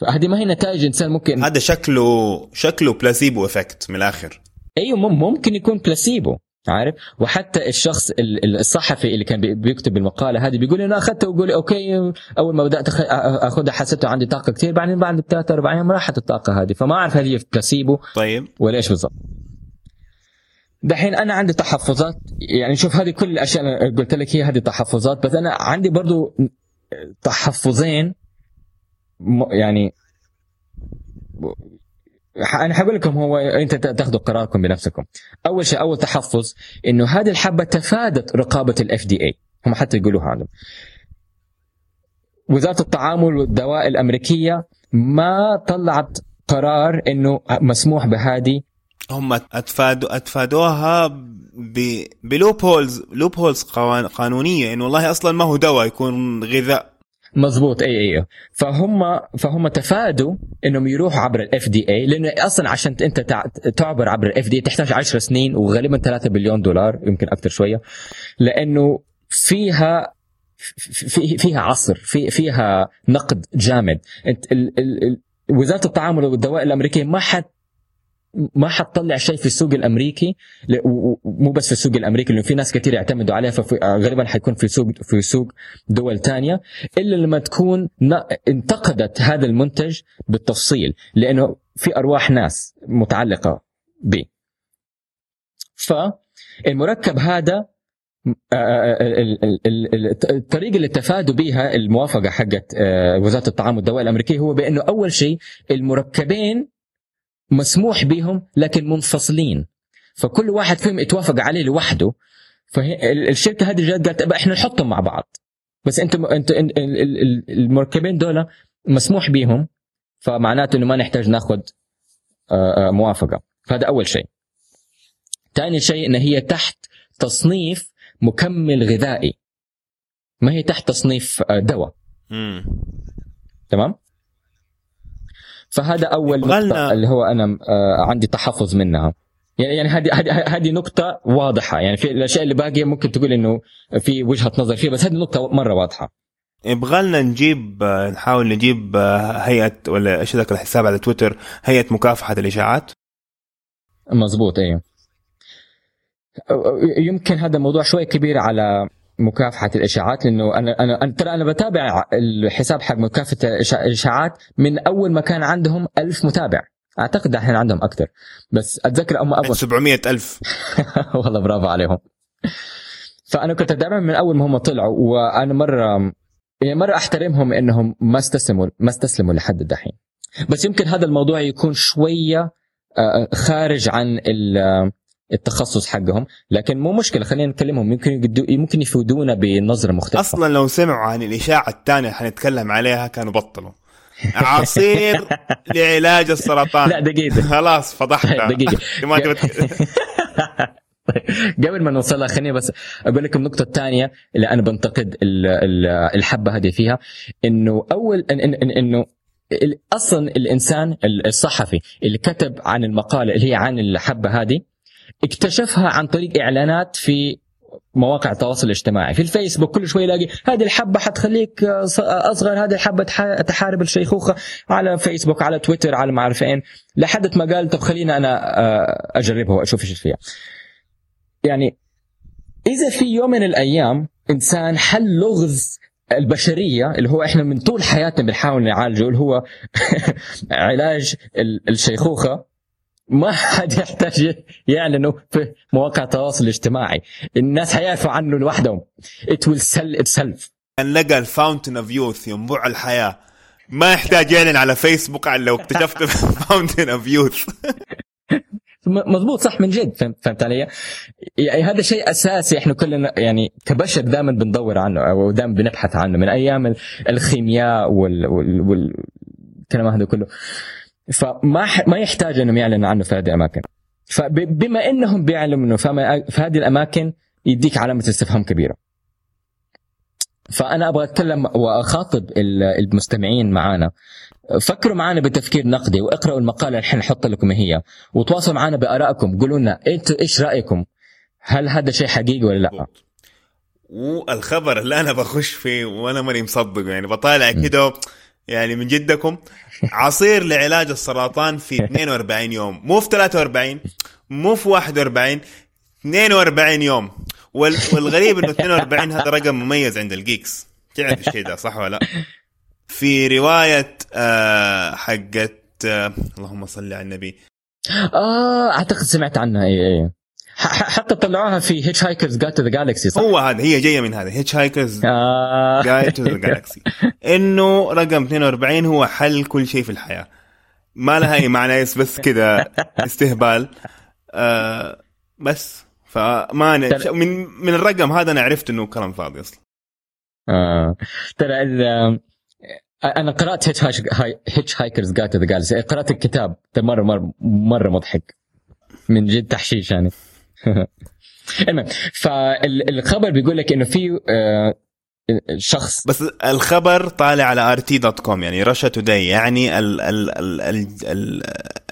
هذه 0.09 0.27
ما 0.27 0.39
هي 0.39 0.45
نتائج 0.45 0.85
إنسان 0.85 1.09
ممكن 1.11 1.43
هذا 1.43 1.59
شكله 1.59 2.03
شكله 2.53 2.93
placebo 2.93 3.45
effect 3.45 3.89
من 3.89 3.95
الآخر. 3.95 4.41
أيوه 4.77 4.97
مم- 4.99 5.19
ممكن 5.19 5.55
يكون 5.55 5.77
بلاسيبو 5.77 6.37
عارف؟ 6.67 6.95
وحتى 7.19 7.69
الشخص 7.69 8.09
ال- 8.11 8.45
ال- 8.45 8.59
الصحفي 8.59 9.13
اللي 9.13 9.25
كان 9.25 9.41
بي- 9.41 9.55
بيكتب 9.55 9.97
المقالة 9.97 10.47
هذه 10.47 10.57
بيقول 10.57 10.81
أنا 10.81 10.97
اخذتها 10.97 11.27
ويقول 11.27 11.51
okay 11.51 11.97
أول 12.37 12.55
ما 12.55 12.63
بدأت 12.63 12.89
أخذها 12.89 13.71
حسيت 13.71 14.05
عندي 14.05 14.25
طاقة 14.25 14.51
كثير 14.53 14.73
بعدين 14.73 14.99
بعد 14.99 15.21
ثلاث 15.29 15.51
أربع 15.51 15.73
أيام 15.73 15.91
راحت 15.91 16.17
الطاقة 16.17 16.61
هذه 16.61 16.73
فما 16.73 16.95
أعرف 16.95 17.17
هل 17.17 17.25
هي 17.25 17.39
بلاسيبو 17.53 17.97
طيب. 18.15 18.47
ولا 18.59 18.77
إيش 18.77 18.89
بالضبط. 18.89 19.13
دحين 20.83 21.15
أنا 21.15 21.33
عندي 21.33 21.53
تحفظات 21.53 22.15
يعني 22.59 22.75
شوف 22.75 22.95
هذه 22.95 23.09
كل 23.09 23.29
الأشياء 23.31 23.63
اللي 23.63 23.95
قلت 23.97 24.13
لك 24.13 24.35
هي 24.35 24.43
هذه 24.43 24.59
تحفظات 24.59 25.25
بس 25.25 25.33
أنا 25.35 25.49
عندي 25.59 25.89
برضو 25.89 26.35
تحفظين 27.21 28.13
يعني 29.51 29.93
أنا 32.53 32.73
حقول 32.73 32.95
لكم 32.95 33.17
هو 33.17 33.37
أنت 33.37 33.75
تاخذوا 33.75 34.19
قراركم 34.19 34.61
بنفسكم. 34.61 35.03
أول 35.45 35.65
شيء 35.65 35.79
أول 35.79 35.97
تحفظ 35.97 36.53
إنه 36.87 37.05
هذه 37.05 37.29
الحبة 37.29 37.63
تفادت 37.63 38.35
رقابة 38.35 38.75
ال 38.79 39.05
FDA 39.05 39.33
هم 39.65 39.73
حتى 39.75 39.97
يقولوها 39.97 40.25
عندهم 40.25 40.47
وزارة 42.49 42.81
الطعام 42.81 43.23
والدواء 43.23 43.87
الأمريكية 43.87 44.67
ما 44.91 45.63
طلعت 45.67 46.17
قرار 46.47 47.01
إنه 47.07 47.39
مسموح 47.61 48.05
بهذه. 48.05 48.61
هم 49.11 49.33
اتفادوا 49.33 50.15
أتفادوها 50.15 51.07
ب 51.57 52.03
ب 52.23 52.65
loopholes 52.65 53.03
loopholes 53.13 53.63
قوان- 53.63 54.07
قانونية 54.07 54.73
إنه 54.73 54.83
والله 54.83 55.11
أصلا 55.11 55.31
ما 55.31 55.43
هو 55.43 55.55
دواء 55.57 55.87
يكون 55.87 56.43
غذاء. 56.43 56.94
مزبوط 57.35 57.81
اي 57.83 57.97
اي 58.17 58.25
فهم 58.51 59.19
فهم 59.37 59.67
تفادوا 59.67 60.35
إنهم 60.65 60.87
يروحوا 60.87 61.19
عبر 61.19 61.39
ال 61.39 61.69
FDA 61.69 62.05
لأنه 62.05 62.31
أصلا 62.37 62.69
عشان 62.69 62.95
أنت 63.01 63.19
تع- 63.19 63.45
تعبر 63.77 64.09
عبر 64.09 64.27
ال 64.27 64.49
FDA 64.49 64.61
تحتاج 64.61 64.93
10 64.93 65.19
سنين 65.19 65.55
وغالبا 65.55 65.97
3 65.97 66.29
بليون 66.29 66.61
دولار 66.61 66.99
يمكن 67.07 67.27
أكثر 67.27 67.49
شوية 67.49 67.81
لأنه 68.39 68.99
فيها 69.29 70.13
في 70.57 71.37
فيها 71.37 71.59
عصر 71.59 71.95
في 71.95 72.29
فيها 72.29 72.89
نقد 73.09 73.45
جامد. 73.53 73.99
إنت 74.27 74.51
ال 74.51 74.79
ال 74.79 75.03
ال 75.03 75.21
وزارة 75.55 75.85
الطعام 75.85 76.17
والدواء 76.17 76.63
الأمريكية 76.63 77.03
ما 77.03 77.19
حت 77.19 77.45
ما 78.55 78.67
حتطلع 78.69 79.17
شيء 79.17 79.35
في 79.35 79.45
السوق 79.45 79.73
الأمريكي 79.73 80.35
ل- 80.67 80.79
و- 80.87 81.19
ومو 81.23 81.51
بس 81.51 81.65
في 81.65 81.71
السوق 81.71 81.95
الأمريكي 81.95 82.33
لأنه 82.33 82.43
في 82.45 82.55
ناس 82.55 82.71
كثير 82.73 82.93
يعتمدوا 82.93 83.35
عليها 83.35 83.51
فغالبا 83.51 84.25
حيكون 84.25 84.55
في 84.55 84.67
سوق 84.67 84.87
في 85.01 85.21
سوق 85.21 85.51
دول 85.87 86.19
تانية 86.19 86.61
إلا 86.97 87.15
لما 87.15 87.39
تكون 87.39 87.89
انتقدت 88.47 89.21
هذا 89.21 89.45
المنتج 89.45 89.99
بالتفصيل 90.27 90.93
لأنه 91.15 91.55
في 91.75 91.95
أرواح 91.97 92.31
ناس 92.31 92.75
متعلقة 92.87 93.61
به. 94.03 94.25
فالمركب 95.75 97.19
هذا 97.19 97.65
آه، 98.27 98.33
آه، 98.53 99.01
ال- 99.01 99.43
ال- 99.43 99.67
ال- 99.67 99.95
ال- 99.95 100.35
الطريقة 100.35 100.75
اللي 100.75 100.87
تفادوا 100.87 101.35
بها 101.35 101.75
الموافقة 101.75 102.29
حقت 102.29 102.73
آه، 102.77 103.17
وزارة 103.17 103.47
الطعام 103.49 103.75
والدواء 103.75 104.01
الأمريكية 104.03 104.39
هو 104.39 104.53
بأنه 104.53 104.81
أول 104.81 105.11
شيء 105.11 105.37
المركبين 105.71 106.67
مسموح 107.51 108.05
بهم 108.05 108.47
لكن 108.57 108.89
منفصلين. 108.89 109.65
فكل 110.15 110.49
واحد 110.49 110.77
فيهم 110.77 110.99
يتوافق 110.99 111.39
عليه 111.39 111.63
لوحده. 111.63 112.13
فالشركه 112.73 113.69
هذه 113.69 113.87
جات 113.87 114.07
قالت 114.07 114.21
"أبا 114.21 114.35
إحنا 114.35 114.53
نحطهم 114.53 114.89
مع 114.89 114.99
بعض. 114.99 115.35
بس 115.85 115.99
أنتم 115.99 116.25
انت 116.25 116.51
ال- 116.51 116.79
ال- 116.79 117.21
ال- 117.21 117.49
المركبين 117.51 118.17
دول 118.17 118.45
مسموح 118.87 119.29
بهم 119.31 119.67
فمعناته 120.19 120.77
إنه 120.77 120.85
ما 120.85 120.95
نحتاج 120.95 121.29
ناخذ 121.29 121.59
آه، 122.51 122.87
آه، 122.87 122.91
موافقة. 122.91 123.41
فهذا 123.63 123.87
أول 123.87 124.07
شيء. 124.07 124.25
ثاني 125.53 125.79
شيء 125.79 126.05
ان 126.05 126.15
هي 126.15 126.41
تحت 126.41 126.77
تصنيف 127.19 127.91
مكمل 128.21 128.83
غذائي. 128.83 129.33
ما 130.41 130.51
هي 130.51 130.63
تحت 130.63 130.87
تصنيف 130.87 131.43
آه، 131.49 131.59
دواء. 131.59 131.93
تمام؟ 133.69 133.95
فهذا 135.75 136.07
أول 136.07 136.39
نقطة 136.39 136.91
اللي 136.91 137.07
هو 137.07 137.23
أنا 137.23 137.43
آه، 137.43 138.09
عندي 138.09 138.27
تحفظ 138.27 138.75
منها. 138.75 139.13
يعني 139.57 139.75
يعني 139.75 139.89
هذه 139.89 140.13
هذه 140.13 140.43
هذه 140.47 140.71
نقطة 140.71 141.21
واضحة. 141.25 141.79
يعني 141.79 141.97
في 141.97 142.11
الأشياء 142.11 142.43
اللي 142.43 142.53
باقية 142.53 142.83
ممكن 142.83 143.11
تقول 143.11 143.33
إنه 143.33 143.61
في 143.99 144.23
وجهة 144.23 144.51
نظر 144.59 144.75
فيها 144.75 144.91
بس 144.91 145.05
هذه 145.05 145.13
نقطة 145.13 145.47
مرة 145.47 145.73
واضحة. 145.73 146.09
يبغى 146.65 147.01
لنا 147.01 147.21
نجيب 147.21 147.83
نحاول 147.83 148.47
نجيب 148.47 148.95
آه، 148.95 149.31
هيئة 149.31 149.77
ولا 149.87 150.19
إيش 150.19 150.35
ذاك 150.35 150.51
الحساب 150.51 150.85
على 150.85 150.99
تويتر 150.99 151.37
هيئة 151.63 151.93
مكافحة 151.93 152.33
الإشاعات. 152.33 152.91
مزبوط 154.11 154.59
أيوه 154.59 154.81
يمكن 156.97 157.35
هذا 157.35 157.57
الموضوع 157.57 157.83
شوي 157.83 158.05
كبير 158.05 158.37
على 158.37 158.89
مكافحة 159.19 159.69
الإشاعات 159.75 160.25
لأنه 160.25 160.55
أنا 160.57 160.71
أنا 160.79 160.99
أنا- 160.99 161.15
ترى 161.17 161.29
أنا 161.29 161.43
بتابع 161.45 162.03
الحساب 162.13 162.81
حق 162.81 162.95
مكافحة 162.97 163.37
الإشاع- 163.41 163.79
الإشاعات 163.81 164.31
من 164.57 164.79
أول 164.79 165.11
ما 165.11 165.21
كان 165.21 165.43
عندهم 165.43 165.87
ألف 165.97 166.25
متابع. 166.25 166.61
أعتقد 166.99 167.35
الحين 167.35 167.55
عندهم 167.55 167.83
أكثر. 167.83 168.07
بس 168.51 168.81
أتذكر 168.85 169.21
هم 169.21 169.33
اول 169.33 169.55
700 169.55 170.01
ألف. 170.05 170.39
والله 171.23 171.39
برافو 171.39 171.65
عليهم. 171.67 171.97
فأنا 173.31 173.53
كنت 173.53 173.71
اتابعهم 173.71 174.03
من 174.03 174.15
أول 174.15 174.37
ما 174.37 174.45
هم 174.45 174.57
طلعوا 174.57 174.95
وأنا 174.99 175.53
مرة 175.53 176.11
يعني 176.61 176.75
مرة 176.75 176.95
أحترمهم 176.95 177.53
إنهم 177.53 177.95
ما 177.99 178.17
استسلموا 178.19 178.67
ما 178.79 178.89
استسلموا 178.89 179.33
لحد 179.33 179.61
الدحين. 179.61 179.91
بس 180.49 180.65
يمكن 180.65 180.87
هذا 180.87 181.05
الموضوع 181.05 181.39
يكون 181.41 181.73
شوية 181.73 182.51
آه، 182.97 183.27
خارج 183.33 183.89
عن 183.89 184.19
التخصص 185.33 185.87
حقهم 185.87 186.25
لكن 186.51 186.79
مو 186.79 186.93
مشكلة 186.93 187.23
خلينا 187.25 187.51
نكلمهم. 187.51 187.91
يمكن 187.91 188.33
ممكن 188.49 188.81
يفيدونا 188.81 189.33
بنظرة 189.33 189.91
مختلفة. 189.91 190.19
أصلا 190.19 190.53
لو 190.53 190.67
سمعوا 190.67 191.05
عن 191.05 191.23
الإشاعة 191.23 191.69
الثانية 191.69 192.09
حنتكلم 192.09 192.71
عليها 192.71 193.07
كانوا 193.07 193.33
بطلوا. 193.33 193.71
عصير 194.35 195.27
لعلاج 195.75 196.31
السرطان. 196.31 196.89
لا 196.89 196.99
دقيقة. 196.99 197.41
خلاص 197.41 197.95
فضحتها 197.95 198.47
دقيقة. 198.47 198.77
قبل 201.63 201.83
ما 201.83 201.91
نوصلها 201.91 202.27
خليني 202.27 202.51
بس 202.51 202.71
أقول 203.05 203.23
لك 203.23 203.35
النقطة 203.35 203.63
الثانية 203.63 204.11
اللي 204.35 204.47
أنا 204.49 204.61
بنتقد 204.61 205.17
الحبة 206.15 206.55
هذه 206.55 206.71
فيها. 206.71 206.99
إنه 207.45 207.85
أول 207.91 208.25
إنه 208.77 209.05
أصلا 209.93 210.27
الإنسان 210.27 210.97
الصحفي 211.25 211.79
اللي 212.03 212.17
كتب 212.17 212.55
عن 212.59 212.83
المقالة 212.83 213.33
اللي 213.33 213.49
هي 213.49 213.55
عن 213.55 213.79
الحبة 213.79 214.41
هذه 214.41 214.59
اكتشفها 215.23 215.87
عن 215.87 216.07
طريق 216.07 216.41
إعلانات 216.41 216.95
في 216.95 217.37
مواقع 217.95 218.31
التواصل 218.31 218.65
الاجتماعي. 218.65 219.13
في 219.13 219.21
الفيسبوك 219.21 219.75
كل 219.75 219.87
شوي 219.87 220.03
يلاقي 220.03 220.27
هذه 220.45 220.63
الحبة 220.63 220.99
حتخليك 220.99 221.63
أصغر 221.63 222.63
هذه 222.63 222.73
الحبة 222.73 223.03
تحارب 223.47 223.81
الشيخوخة 223.81 224.35
على 224.69 224.97
فيسبوك 224.97 225.41
على 225.41 225.59
تويتر 225.59 225.95
على 225.95 226.11
ما 226.11 226.21
أعرف 226.21 226.37
فين 226.37 226.61
لحد 226.95 227.37
ما 227.37 227.55
قال 227.55 227.69
طب 227.69 227.79
خلينا 227.79 228.17
أنا 228.17 228.59
آه، 228.59 229.11
أجربها 229.15 229.55
وأشوف 229.55 229.81
إيش 229.81 230.01
فيها. 230.01 230.17
يعني 231.43 231.77
إذا 232.67 232.89
في 232.89 233.05
يوم 233.05 233.31
من 233.31 233.43
الأيام 233.43 234.07
إنسان 234.29 234.77
حل 234.77 235.19
لغز 235.19 235.79
البشرية 236.11 236.91
اللي 236.91 237.09
هو 237.09 237.23
إحنا 237.23 237.43
من 237.43 237.59
طول 237.59 237.83
حياتنا 237.83 238.25
بنحاول 238.25 238.63
نعالجه 238.63 239.07
اللي 239.07 239.17
هو 239.17 239.43
علاج 240.51 241.15
الشيخوخة 241.69 242.45
ما 243.09 243.31
حد 243.31 243.73
يحتاج 243.73 244.43
يعلنوا 244.67 245.11
في 245.31 245.53
مواقع 245.73 246.03
التواصل 246.03 246.43
الاجتماعي. 246.43 247.01
الناس 247.37 247.75
حيعرفوا 247.75 248.11
عنه 248.11 248.37
لوحدهم. 248.39 248.81
It 249.31 249.49
will 249.49 249.59
sell 249.59 250.01
itself. 250.01 250.49
أن 250.79 250.93
لقى 250.93 251.17
ال 251.17 251.24
fountain 251.24 251.77
of 251.77 251.91
youth 251.91 252.27
ينبوع 252.27 252.67
الحياة. 252.67 253.19
ما 253.69 253.93
يحتاج 253.93 254.31
يعلن 254.31 254.55
على 254.55 254.75
فيسبوك 254.75 255.27
لو 255.27 255.55
اكتشفت 255.55 256.03
fountain 256.03 256.89
of 256.89 257.07
youth 257.07 257.45
مضبوط 258.87 259.41
صح 259.41 259.61
من 259.61 259.69
جد. 259.69 259.95
فهمت 259.95 260.43
علي؟ 260.43 260.67
يعني 261.37 261.63
هذا 261.63 261.81
شيء 261.81 262.09
أساسي 262.09 262.57
إحنا 262.57 262.73
كلنا 262.73 263.13
يعني 263.17 263.53
كبشر 263.65 264.01
دائما 264.01 264.31
بندور 264.31 264.77
عنه 264.77 265.01
أو 265.01 265.31
دائما 265.31 265.53
بنبحث 265.53 265.95
عنه. 265.95 266.17
من 266.17 266.29
أيام 266.29 266.75
الخيمياء 267.09 267.91
وال, 267.91 268.25
وال... 268.25 268.61
والكلام 268.61 269.87
هذا 269.87 270.05
كله. 270.05 270.27
فما 271.13 271.67
ما 271.87 271.97
يحتاج 271.97 272.39
أنهم 272.39 272.57
يعلنوا 272.57 272.89
عنه 272.89 273.03
في 273.03 273.15
هذه 273.15 273.27
الأماكن. 273.27 273.61
فبما 274.05 274.89
إنهم 274.89 275.25
بيعلنوا 275.25 275.77
في 275.77 276.41
هذه 276.41 276.57
الأماكن 276.57 277.13
يديك 277.45 277.77
علامة 277.77 277.99
استفهام 277.99 278.43
كبيرة. 278.43 278.75
فأنا 280.51 280.89
أبغى 280.89 281.03
أتكلم 281.03 281.45
وأخاطب 281.45 282.29
المستمعين 282.79 283.51
معانا. 283.51 283.91
فكروا 284.61 284.95
معنا 284.95 285.21
بتفكير 285.21 285.67
نقدي 285.67 286.01
واقرأوا 286.01 286.39
المقالة 286.39 286.77
اللي 286.77 286.87
حنحط 286.87 287.27
لكم 287.27 287.51
هي. 287.51 287.81
وتواصلوا 288.13 288.55
معنا 288.55 288.77
بآرائكم. 288.77 289.37
قولوا 289.37 289.59
لنا 289.59 289.79
أنتوا 289.87 290.21
إيش 290.21 290.41
رأيكم؟ 290.41 290.85
هل 291.39 291.69
هذا 291.69 291.91
شيء 291.91 292.07
حقيقي 292.07 292.43
ولا 292.43 292.57
لا؟ 292.59 292.85
والخبر 293.89 294.79
اللي 294.79 294.99
أنا 294.99 295.11
بخش 295.11 295.53
فيه 295.53 295.85
وأنا 295.85 296.21
ماني 296.21 296.43
مصدق 296.43 296.87
يعني 296.87 297.07
بطالع 297.07 297.51
كده 297.51 297.93
يعني 298.47 298.75
من 298.75 298.87
جدكم. 298.87 299.37
عصير 299.91 300.43
لعلاج 300.43 300.89
السرطان 300.89 301.57
في 301.57 301.83
42 301.85 302.51
يوم 302.53 302.81
مو 302.83 302.99
في 302.99 303.07
43 303.11 303.79
مو 304.29 304.55
في 304.55 304.69
41 304.69 305.41
42 306.05 306.81
يوم. 306.81 307.11
والغريب 307.53 308.37
إنه 308.39 308.49
42 308.51 309.11
هذا 309.11 309.29
رقم 309.29 309.55
مميز 309.55 309.97
عند 309.97 310.13
ال 310.13 310.21
geeks. 310.21 310.67
تعرف 310.95 311.27
الشيء 311.27 311.43
ده 311.45 311.55
صح 311.55 311.77
ولا 311.77 311.89
لا؟ 311.89 312.07
في 312.87 313.27
رواية 313.37 313.97
آه 314.13 314.95
حقت 314.95 315.61
آه 315.85 316.13
اللهم 316.37 316.65
صل 316.65 316.93
على 316.93 317.01
النبي. 317.01 317.35
آه 318.13 318.71
أعتقد 318.77 319.01
سمعت 319.03 319.37
عنها 319.37 319.65
اي 319.65 319.79
اي 319.87 320.09
حتى 320.57 321.15
طلعوها 321.15 321.59
في 321.59 321.87
Hitchhiker's 321.87 322.51
Guide 322.51 322.60
to 322.60 322.63
the 322.63 322.69
Galaxy 322.69 323.09
صح؟ 323.09 323.21
هو 323.21 323.37
هذا 323.37 323.61
هي 323.61 323.79
جاية 323.79 324.01
من 324.01 324.13
هذا 324.13 324.29
Hitchhiker's 324.29 325.01
Guide 325.85 326.23
to 326.23 326.29
the 326.29 326.37
Galaxy 326.37 326.81
إنه 327.25 327.93
رقم 327.93 328.23
42 328.23 328.85
هو 328.85 329.05
حل 329.05 329.45
كل 329.45 329.67
شيء 329.67 329.83
في 329.83 329.89
الحياة. 329.89 330.27
ما 330.95 331.19
لها 331.19 331.35
أي 331.35 331.47
معنى 331.47 331.81
بس 331.81 332.19
كذا 332.19 332.67
استهبال. 332.99 333.69
آه 334.33 335.01
بس. 335.39 335.85
فما 336.05 336.77
من 337.11 337.45
من 337.45 337.73
الرقم 337.73 338.11
هذا 338.11 338.31
أنا 338.31 338.41
عرفت 338.41 338.69
إنه 338.69 338.85
كلام 338.85 339.13
فاضي 339.13 339.39
أصلا. 339.39 339.59
آه. 340.49 340.95
ترى 341.37 341.53
أنا 343.03 343.31
قرأت 343.31 343.67
Hitch- 343.69 343.83
Hitchhiker's 344.47 345.11
Guide 345.11 345.37
to 345.37 345.40
the 345.40 345.45
Galaxy 345.45 345.81
قرأت 345.81 346.11
الكتاب 346.11 346.55
مره 346.77 347.03
مره 347.03 347.33
مرة 347.41 347.89
مضحك. 347.89 348.35
من 349.09 349.25
جد 349.25 349.47
تحشيش 349.47 349.91
يعني. 349.91 350.09
المهم 351.69 351.85
فالخبر 352.13 353.29
بيقول 353.29 353.57
لك 353.57 353.73
إنه 353.73 353.85
في 353.85 354.19
آه، 354.29 354.73
شخص 355.57 356.07
بس 356.07 356.23
الخبر 356.45 357.09
طالع 357.09 357.43
على 357.43 357.61
RT 357.61 357.97
dot 357.97 358.19
com 358.19 358.43
يعني 358.43 358.63
Russia 358.63 358.87
Today 358.87 359.27
يعني 359.27 359.79
ال 359.79 360.01
ال 360.01 360.31
ال 360.31 360.87
ال 361.03 361.43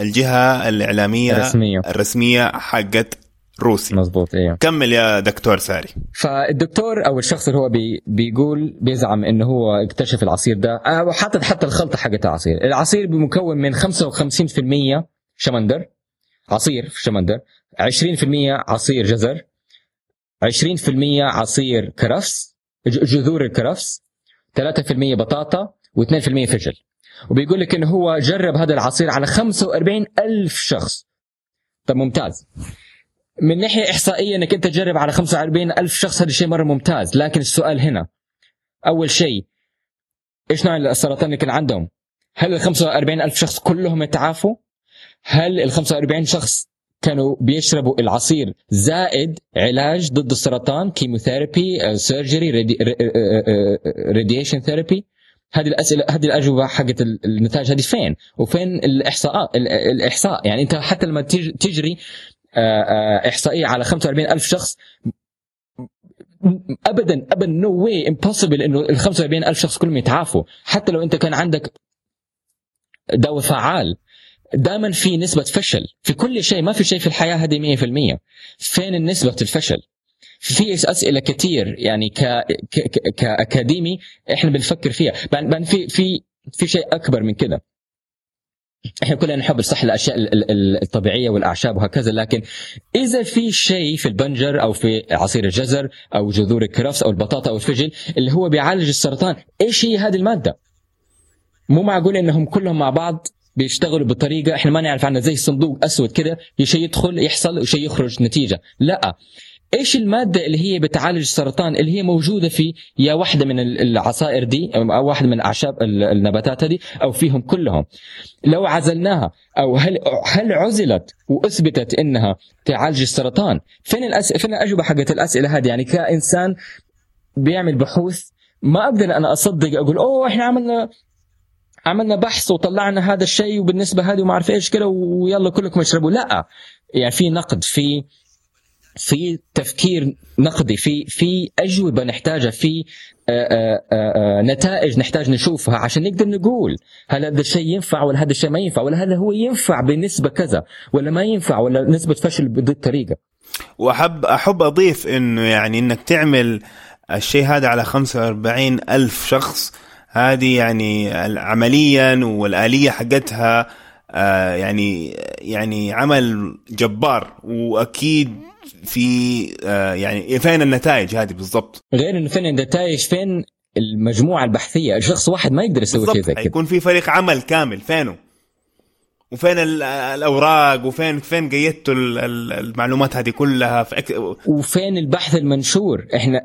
الجهة 0.02 0.70
الإعلامية 0.70 1.32
الرسمية. 1.32 1.80
الرسمية 1.80 2.48
حقت 2.48 3.18
روسي 3.62 3.96
مزبوط 3.96 4.36
أيوه 4.36 4.58
كمل 4.60 4.94
يا 4.94 5.20
دكتور 5.20 5.58
ساري. 5.58 5.90
فالدكتور 6.14 7.06
أو 7.06 7.20
الشخص 7.20 7.48
اللي 7.48 7.60
هو 7.60 7.70
بي 7.70 8.04
بيقول 8.08 8.78
بيزعم 8.82 9.24
إنه 9.24 9.46
هو 9.46 9.76
اكتشف 9.76 10.24
العصير 10.24 10.58
ده 10.58 10.82
وحاطط 11.08 11.44
حتى 11.44 11.66
الخلطة 11.66 11.98
حقت 11.98 12.26
العصير. 12.26 12.64
العصير 12.64 13.08
بمكون 13.08 13.58
من 13.58 13.76
55% 13.76 15.04
شمندر 15.36 15.86
عصير 16.50 16.90
في 16.90 17.04
شمندر 17.04 17.40
20% 17.80 18.70
عصير 18.70 19.06
جزر 19.06 19.42
20% 20.44 21.22
عصير 21.22 21.90
كرفس 21.90 22.56
جذور 22.88 23.46
الكرفس 23.46 24.04
3% 24.56 25.16
بطاطا 25.16 25.74
و2% 26.00 26.52
فجل. 26.52 26.74
وبيقول 27.30 27.60
لك 27.60 27.76
إنه 27.76 27.90
هو 27.90 28.18
جرب 28.18 28.56
هذا 28.56 28.74
العصير 28.74 29.10
على 29.10 29.26
45 29.26 30.06
ألف 30.20 30.56
شخص. 30.56 31.08
طب 31.86 31.96
ممتاز. 31.96 32.48
من 33.42 33.58
ناحية 33.58 33.90
إحصائية 33.92 34.36
أنك 34.36 34.54
أنت 34.54 34.64
تجرب 34.64 34.98
على 34.98 35.12
45 35.12 35.72
ألف 35.72 35.94
شخص 35.94 36.22
هذا 36.22 36.32
شيء 36.32 36.48
مرة 36.48 36.64
ممتاز. 36.64 37.18
لكن 37.18 37.40
السؤال 37.40 37.80
هنا 37.80 38.08
أول 38.88 39.10
شيء 39.10 39.46
إيش 40.52 40.66
نوع 40.66 40.78
السرطان 40.78 41.26
اللي 41.26 41.38
كان 41.38 41.50
عندهم؟ 41.50 41.90
هل 42.36 42.54
ال 42.54 42.60
45 42.60 43.22
ألف 43.22 43.36
شخص 43.36 43.60
كلهم 43.60 44.04
يتعافوا؟ 44.04 44.56
هل 45.24 45.60
ال 45.60 45.72
45 45.72 46.26
شخص 46.26 46.68
كانوا 47.04 47.36
بيشربوا 47.42 48.02
العصير. 48.02 48.54
زائد 48.70 49.40
علاج 49.56 50.12
ضد 50.12 50.32
السرطان 50.32 50.92
chemotherapy 50.92 51.98
surgery 51.98 52.52
radiation 54.16 54.60
therapy 54.60 55.06
هذه 55.54 55.68
الأسئلة 55.68 56.06
هذه 56.10 56.26
الأجوبة 56.26 56.68
حقت 56.68 57.02
النتائج. 57.02 57.72
هذه 57.72 57.82
فين؟ 57.82 58.16
وفين 58.38 58.76
الإحصاءات؟ 58.76 59.56
الإحصاء. 59.56 60.48
يعني 60.48 60.62
أنت 60.62 60.76
حتى 60.76 61.06
لما 61.06 61.22
تجري 61.60 61.98
آه، 62.56 62.82
آه، 62.82 63.28
إحصائية 63.30 63.66
على 63.66 63.84
45 63.84 64.32
ألف 64.32 64.48
شخص 64.48 64.78
ابدا 66.86 67.28
ابدا 67.32 67.46
no 67.46 67.84
way 67.84 68.08
impossible 68.08 68.62
إنه 68.62 68.80
ال 68.80 68.98
45 68.98 69.44
ألف 69.44 69.60
شخص 69.60 69.78
كلهم 69.78 69.98
يتعافوا. 69.98 70.44
حتى 70.64 70.92
لو 70.92 71.04
أنت 71.04 71.16
كان 71.16 71.34
عندك 71.34 71.74
دواء 73.14 73.40
فعال. 73.40 73.98
دائما 74.56 74.92
في 74.92 75.18
نسبة 75.18 75.44
فشل. 75.44 75.86
في 76.02 76.14
كل 76.14 76.44
شيء 76.44 76.62
ما 76.62 76.72
في 76.72 76.84
شيء 76.84 77.00
في 77.00 77.08
الحياة 77.08 77.36
هذه 77.36 77.76
100% 77.76 78.18
فين 78.58 78.96
النسبة 78.96 79.36
الفشل؟ 79.42 79.82
في 80.40 80.74
أسئلة 80.74 81.20
كثير 81.20 81.76
يعني 81.78 82.10
ك... 82.10 82.22
ك... 82.72 83.10
كأكاديمي 83.18 84.00
إحنا 84.34 84.50
بنفكر 84.50 84.92
فيها. 84.92 85.14
بعدين 85.32 85.64
في 85.64 85.88
في 85.88 86.22
في 86.52 86.68
شيء 86.68 86.96
أكبر 86.96 87.24
من 87.24 87.34
كده. 87.34 87.62
إحنا 89.04 89.16
كلنا 89.16 89.36
نحب 89.36 89.62
صح 89.62 89.84
الأشياء 89.84 90.16
الطبيعية 90.84 91.30
والأعشاب 91.30 91.78
وهكذا 91.78 92.12
لكن 92.12 92.42
إذا 92.96 93.24
في 93.24 93.52
شيء 93.52 93.98
في 93.98 94.08
البنجر 94.08 94.62
أو 94.62 94.74
في 94.74 95.06
عصير 95.12 95.44
الجزر 95.46 95.90
أو 96.16 96.30
جذور 96.30 96.62
الكرفس 96.62 97.04
أو 97.04 97.10
البطاطا 97.10 97.50
أو 97.50 97.56
الفجل 97.56 97.92
اللي 98.18 98.32
هو 98.32 98.50
بيعالج 98.50 98.88
السرطان 98.88 99.36
إيش 99.62 99.86
هي 99.86 99.98
هذه 99.98 100.16
المادة؟ 100.16 100.58
مو 101.70 101.84
معقول 101.84 102.18
إنهم 102.18 102.46
كلهم 102.46 102.80
مع 102.80 102.90
بعض 102.90 103.28
بيشتغلوا 103.56 104.08
بطريقة 104.08 104.56
إحنا 104.56 104.72
ما 104.72 104.82
نعرف 104.82 105.06
عنها 105.06 105.22
زي 105.22 105.36
صندوق 105.36 105.86
أسود 105.86 106.12
كده 106.12 106.38
شيء 106.64 106.84
يدخل 106.84 107.20
يحصل 107.20 107.60
وشيء 107.60 107.86
يخرج 107.86 108.24
نتيجة. 108.24 108.62
لا. 108.80 109.16
إيش 109.74 109.96
المادة 109.96 110.46
اللي 110.46 110.58
هي 110.62 110.80
بتعالج 110.80 111.18
السرطان 111.18 111.76
اللي 111.76 111.92
هي 111.98 112.04
موجودة 112.04 112.50
في 112.50 112.74
يا 112.98 113.14
واحدة 113.14 113.46
من 113.46 113.60
العصائر 113.60 114.44
دي 114.44 114.72
أو 114.76 115.08
واحدة 115.08 115.28
من 115.28 115.42
أعشاب 115.42 115.78
النباتات 115.82 116.64
هذه 116.64 116.80
أو 117.04 117.12
فيهم 117.12 117.42
كلهم؟ 117.42 117.86
لو 118.46 118.66
عزلناها 118.66 119.32
أو 119.58 119.78
هل 119.78 120.00
هل 120.26 120.52
عزلت 120.52 121.16
وأثبتت 121.28 121.94
إنها 121.94 122.36
تعالج 122.66 123.02
السرطان 123.02 123.60
فين 123.84 124.04
الأس... 124.04 124.34
فين 124.34 124.54
الأجوبة 124.54 124.84
حقت 124.84 125.12
الأسئلة 125.12 125.58
هذه؟ 125.58 125.68
يعني 125.68 125.84
كإنسان 125.84 126.56
بيعمل 127.38 127.76
بحوث 127.76 128.30
ما 128.62 128.84
أقدر 128.86 129.18
أنا 129.18 129.34
أصدق 129.34 129.80
أقول 129.80 129.98
أوه 129.98 130.28
إحنا 130.28 130.44
عملنا 130.44 130.90
عملنا 131.86 132.16
بحث 132.16 132.52
وطلعنا 132.52 133.14
هذا 133.14 133.24
الشيء 133.24 133.60
وبالنسبة 133.60 134.14
هذه 134.14 134.22
وما 134.22 134.34
أعرف 134.34 134.50
إيش 134.52 134.70
كده 134.70 134.88
ويلا 134.88 135.50
كلكم 135.50 135.80
اشربوا. 135.80 136.12
لا 136.12 136.48
يعني 136.94 137.12
في 137.12 137.30
نقد 137.30 137.64
في 137.64 138.04
في 138.96 139.40
تفكير 139.54 140.16
نقدي 140.40 140.78
في 140.78 141.06
في 141.06 141.52
أجوبة 141.60 142.04
نحتاجها 142.04 142.52
في 142.52 142.86
آآ 143.30 143.48
آآ 143.52 143.82
آآ 143.94 144.42
نتائج 144.42 145.00
نحتاج 145.00 145.30
نشوفها 145.30 145.78
عشان 145.78 146.04
نقدر 146.04 146.28
نقول 146.28 146.76
هل 147.10 147.26
هذا 147.26 147.42
الشيء 147.42 147.68
ينفع 147.68 148.04
ولا 148.04 148.22
هذا 148.22 148.32
الشيء 148.32 148.50
ما 148.50 148.60
ينفع 148.60 148.82
ولا 148.82 149.04
هذا 149.04 149.16
هو 149.16 149.32
ينفع 149.32 149.82
بنسبة 149.82 150.30
كذا 150.30 150.64
ولا 150.94 151.12
ما 151.12 151.24
ينفع 151.24 151.58
ولا 151.58 151.82
نسبة 151.82 152.14
فشل 152.14 152.48
بهذه 152.48 152.70
الطريقة. 152.70 153.16
وأحب 153.78 154.26
أحب 154.26 154.62
أضيف 154.62 155.08
إنه 155.08 155.42
يعني 155.42 155.80
إنك 155.80 156.02
تعمل 156.02 156.62
الشيء 157.12 157.46
هذا 157.46 157.68
على 157.68 157.84
45 157.84 158.80
ألف 158.90 159.28
شخص 159.28 159.74
هذه 160.14 160.58
يعني 160.58 161.12
عمليا 161.40 162.26
والآلية 162.26 162.90
حقتها 162.90 163.68
آه 164.12 164.56
يعني 164.56 165.10
يعني 165.42 165.94
عمل 165.94 166.58
جبار 166.70 167.34
وأكيد 167.44 168.36
في 168.84 169.48
آه 169.64 169.94
يعني 169.94 170.40
فين 170.40 170.62
النتائج 170.62 171.16
هذه 171.16 171.34
بالضبط؟ 171.34 171.84
غير 171.94 172.18
إنه 172.18 172.28
فين 172.28 172.46
النتائج 172.46 173.00
فين 173.00 173.44
المجموعة 173.78 174.44
البحثية؟ 174.44 175.00
شخص 175.00 175.30
واحد 175.30 175.52
ما 175.52 175.64
يقدر 175.64 175.82
يسوي 175.82 176.06
شيء 176.14 176.22
زي 176.22 176.34
كذا. 176.34 176.46
يكون 176.46 176.66
في 176.66 176.80
فريق 176.80 177.10
عمل 177.10 177.42
كامل 177.42 177.82
فينه؟ 177.82 178.16
وفين 179.32 179.58
الأوراق؟ 179.58 180.86
وفين 180.86 181.20
فين 181.20 181.50
قيدتوا 181.50 181.94
المعلومات 181.94 183.16
هذه 183.16 183.30
كلها؟ 183.30 183.88
وفين 184.48 184.98
البحث 184.98 185.36
المنشور؟ 185.36 186.06
إحنا 186.16 186.42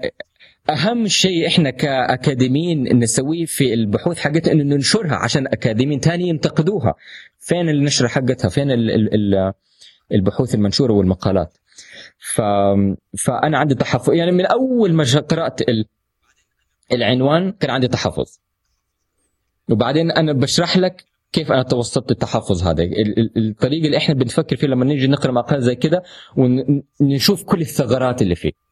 أهم 0.71 1.07
شيء 1.07 1.47
إحنا 1.47 1.71
كأكاديميين 1.71 2.99
نسويه 2.99 3.45
في 3.45 3.75
البحوث 3.75 4.19
حقتنا 4.19 4.53
إنه 4.53 4.75
ننشرها 4.75 5.15
عشان 5.15 5.47
أكاديميين 5.47 6.01
ثاني 6.01 6.29
ينتقدوها. 6.29 6.95
فين 7.39 7.69
النشر 7.69 8.09
حقتها؟ 8.09 8.49
فين 8.49 8.71
البحوث 10.13 10.55
المنشورة 10.55 10.93
والمقالات؟ 10.93 11.59
ف... 12.19 12.41
فأنا 13.19 13.59
عندي 13.59 13.75
تحفظ. 13.75 14.13
يعني 14.13 14.33
من 14.33 14.47
أول 14.47 14.93
ما 14.93 15.05
قرأت 15.31 15.69
ال... 15.69 15.85
العنوان 16.93 17.53
كان 17.53 17.71
عندي 17.71 17.89
تحفظ. 17.89 18.39
وبعدين 19.71 20.11
أنا 20.11 20.33
بشرح 20.33 20.77
لك 20.79 21.05
كيف 21.33 21.53
أنا 21.53 21.63
توصلت 21.63 22.11
التحفظ 22.11 22.63
هذا. 22.63 22.89
الطريقة 23.37 23.87
اللي 23.87 23.97
إحنا 23.97 24.15
بنفكر 24.15 24.57
فيه 24.57 24.67
لما 24.67 24.85
نيجي 24.85 25.07
نقرأ 25.07 25.33
مقال 25.33 25.63
زي 25.63 25.75
كده 25.75 26.03
ونشوف 26.37 27.45
كل 27.45 27.61
الثغرات 27.61 28.23
اللي 28.23 28.35
فيه. 28.35 28.68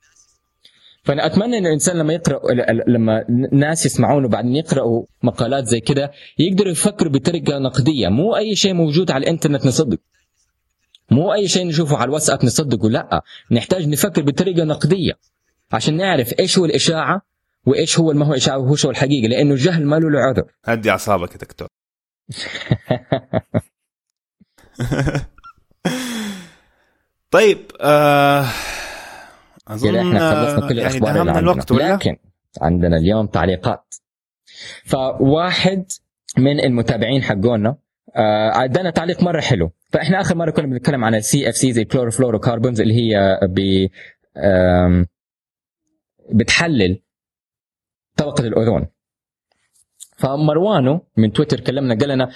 فأنا 1.06 1.26
أتمنى 1.26 1.58
إن 1.58 1.66
الإنسان 1.66 1.96
لما 1.96 2.12
يقرأ 2.12 2.40
لما 2.88 3.24
ناس 3.52 3.86
يسمعون 3.86 4.24
وبعدين 4.24 4.56
يقرأوا 4.56 5.04
مقالات 5.22 5.64
زي 5.64 5.80
كده 5.80 6.12
يقدروا 6.38 6.72
يفكروا 6.72 7.12
بطريقة 7.12 7.58
نقدية. 7.58 8.08
مو 8.08 8.36
أي 8.36 8.56
شيء 8.56 8.74
موجود 8.74 9.10
على 9.10 9.22
الإنترنت 9.22 9.66
نصدق. 9.66 9.98
مو 11.10 11.34
أي 11.34 11.48
شيء 11.48 11.66
نشوفه 11.66 11.96
على 11.96 12.04
الواتساب 12.04 12.44
نصدقه 12.44 12.90
لا. 12.90 13.22
نحتاج 13.50 13.88
نفكر 13.88 14.22
بطريقة 14.22 14.64
نقدية 14.64 15.12
عشان 15.72 15.96
نعرف 15.96 16.34
إيش 16.40 16.58
هو 16.58 16.64
الإشاعة 16.64 17.22
وإيش 17.66 17.98
هو 17.98 18.12
ما 18.12 18.26
هو 18.26 18.34
إشاعة 18.34 18.58
وهو 18.58 18.90
الحقيقة 18.90 19.28
لأنه 19.28 19.54
الجهل 19.54 19.86
ما 19.86 19.96
له 19.96 20.20
عذر. 20.20 20.44
هدي 20.64 20.90
أعصابك 20.90 21.32
يا 21.32 21.38
دكتور. 21.38 21.68
طيب 27.30 27.58
آه 27.80 28.46
أظن 29.68 29.96
إحنا 29.96 30.30
خلصنا 30.30 30.68
كل 30.68 30.78
الأخبار 30.78 31.16
يعني 31.16 31.20
اللي 31.20 31.30
عندنا. 31.30 31.38
الوقت 31.38 31.72
ولا؟ 31.72 31.94
لكن 31.94 32.16
عندنا 32.60 32.96
اليوم 32.96 33.26
تعليقات. 33.26 33.94
فواحد 34.84 35.84
من 36.38 36.60
المتابعين 36.60 37.22
حقونا 37.22 37.76
آه 38.16 38.50
عدنا 38.50 38.90
تعليق 38.90 39.22
مرة 39.22 39.40
حلو. 39.40 39.70
فإحنا 39.92 40.20
آخر 40.20 40.36
مرة 40.36 40.50
كنا 40.50 40.66
بنتكلم 40.66 41.04
عن 41.04 41.14
ال 41.14 41.48
CFCs 41.48 41.72
chlorofluorocarbons 41.72 42.80
اللي 42.80 42.94
هي 42.94 43.40
ب 43.42 43.86
بتحلل 46.32 47.02
طبقة 48.16 48.46
الاوزون 48.46 48.86
فمروانو 50.16 51.06
من 51.16 51.32
تويتر 51.32 51.60
كلمنا 51.60 51.94
قال 51.94 52.08
لنا 52.08 52.30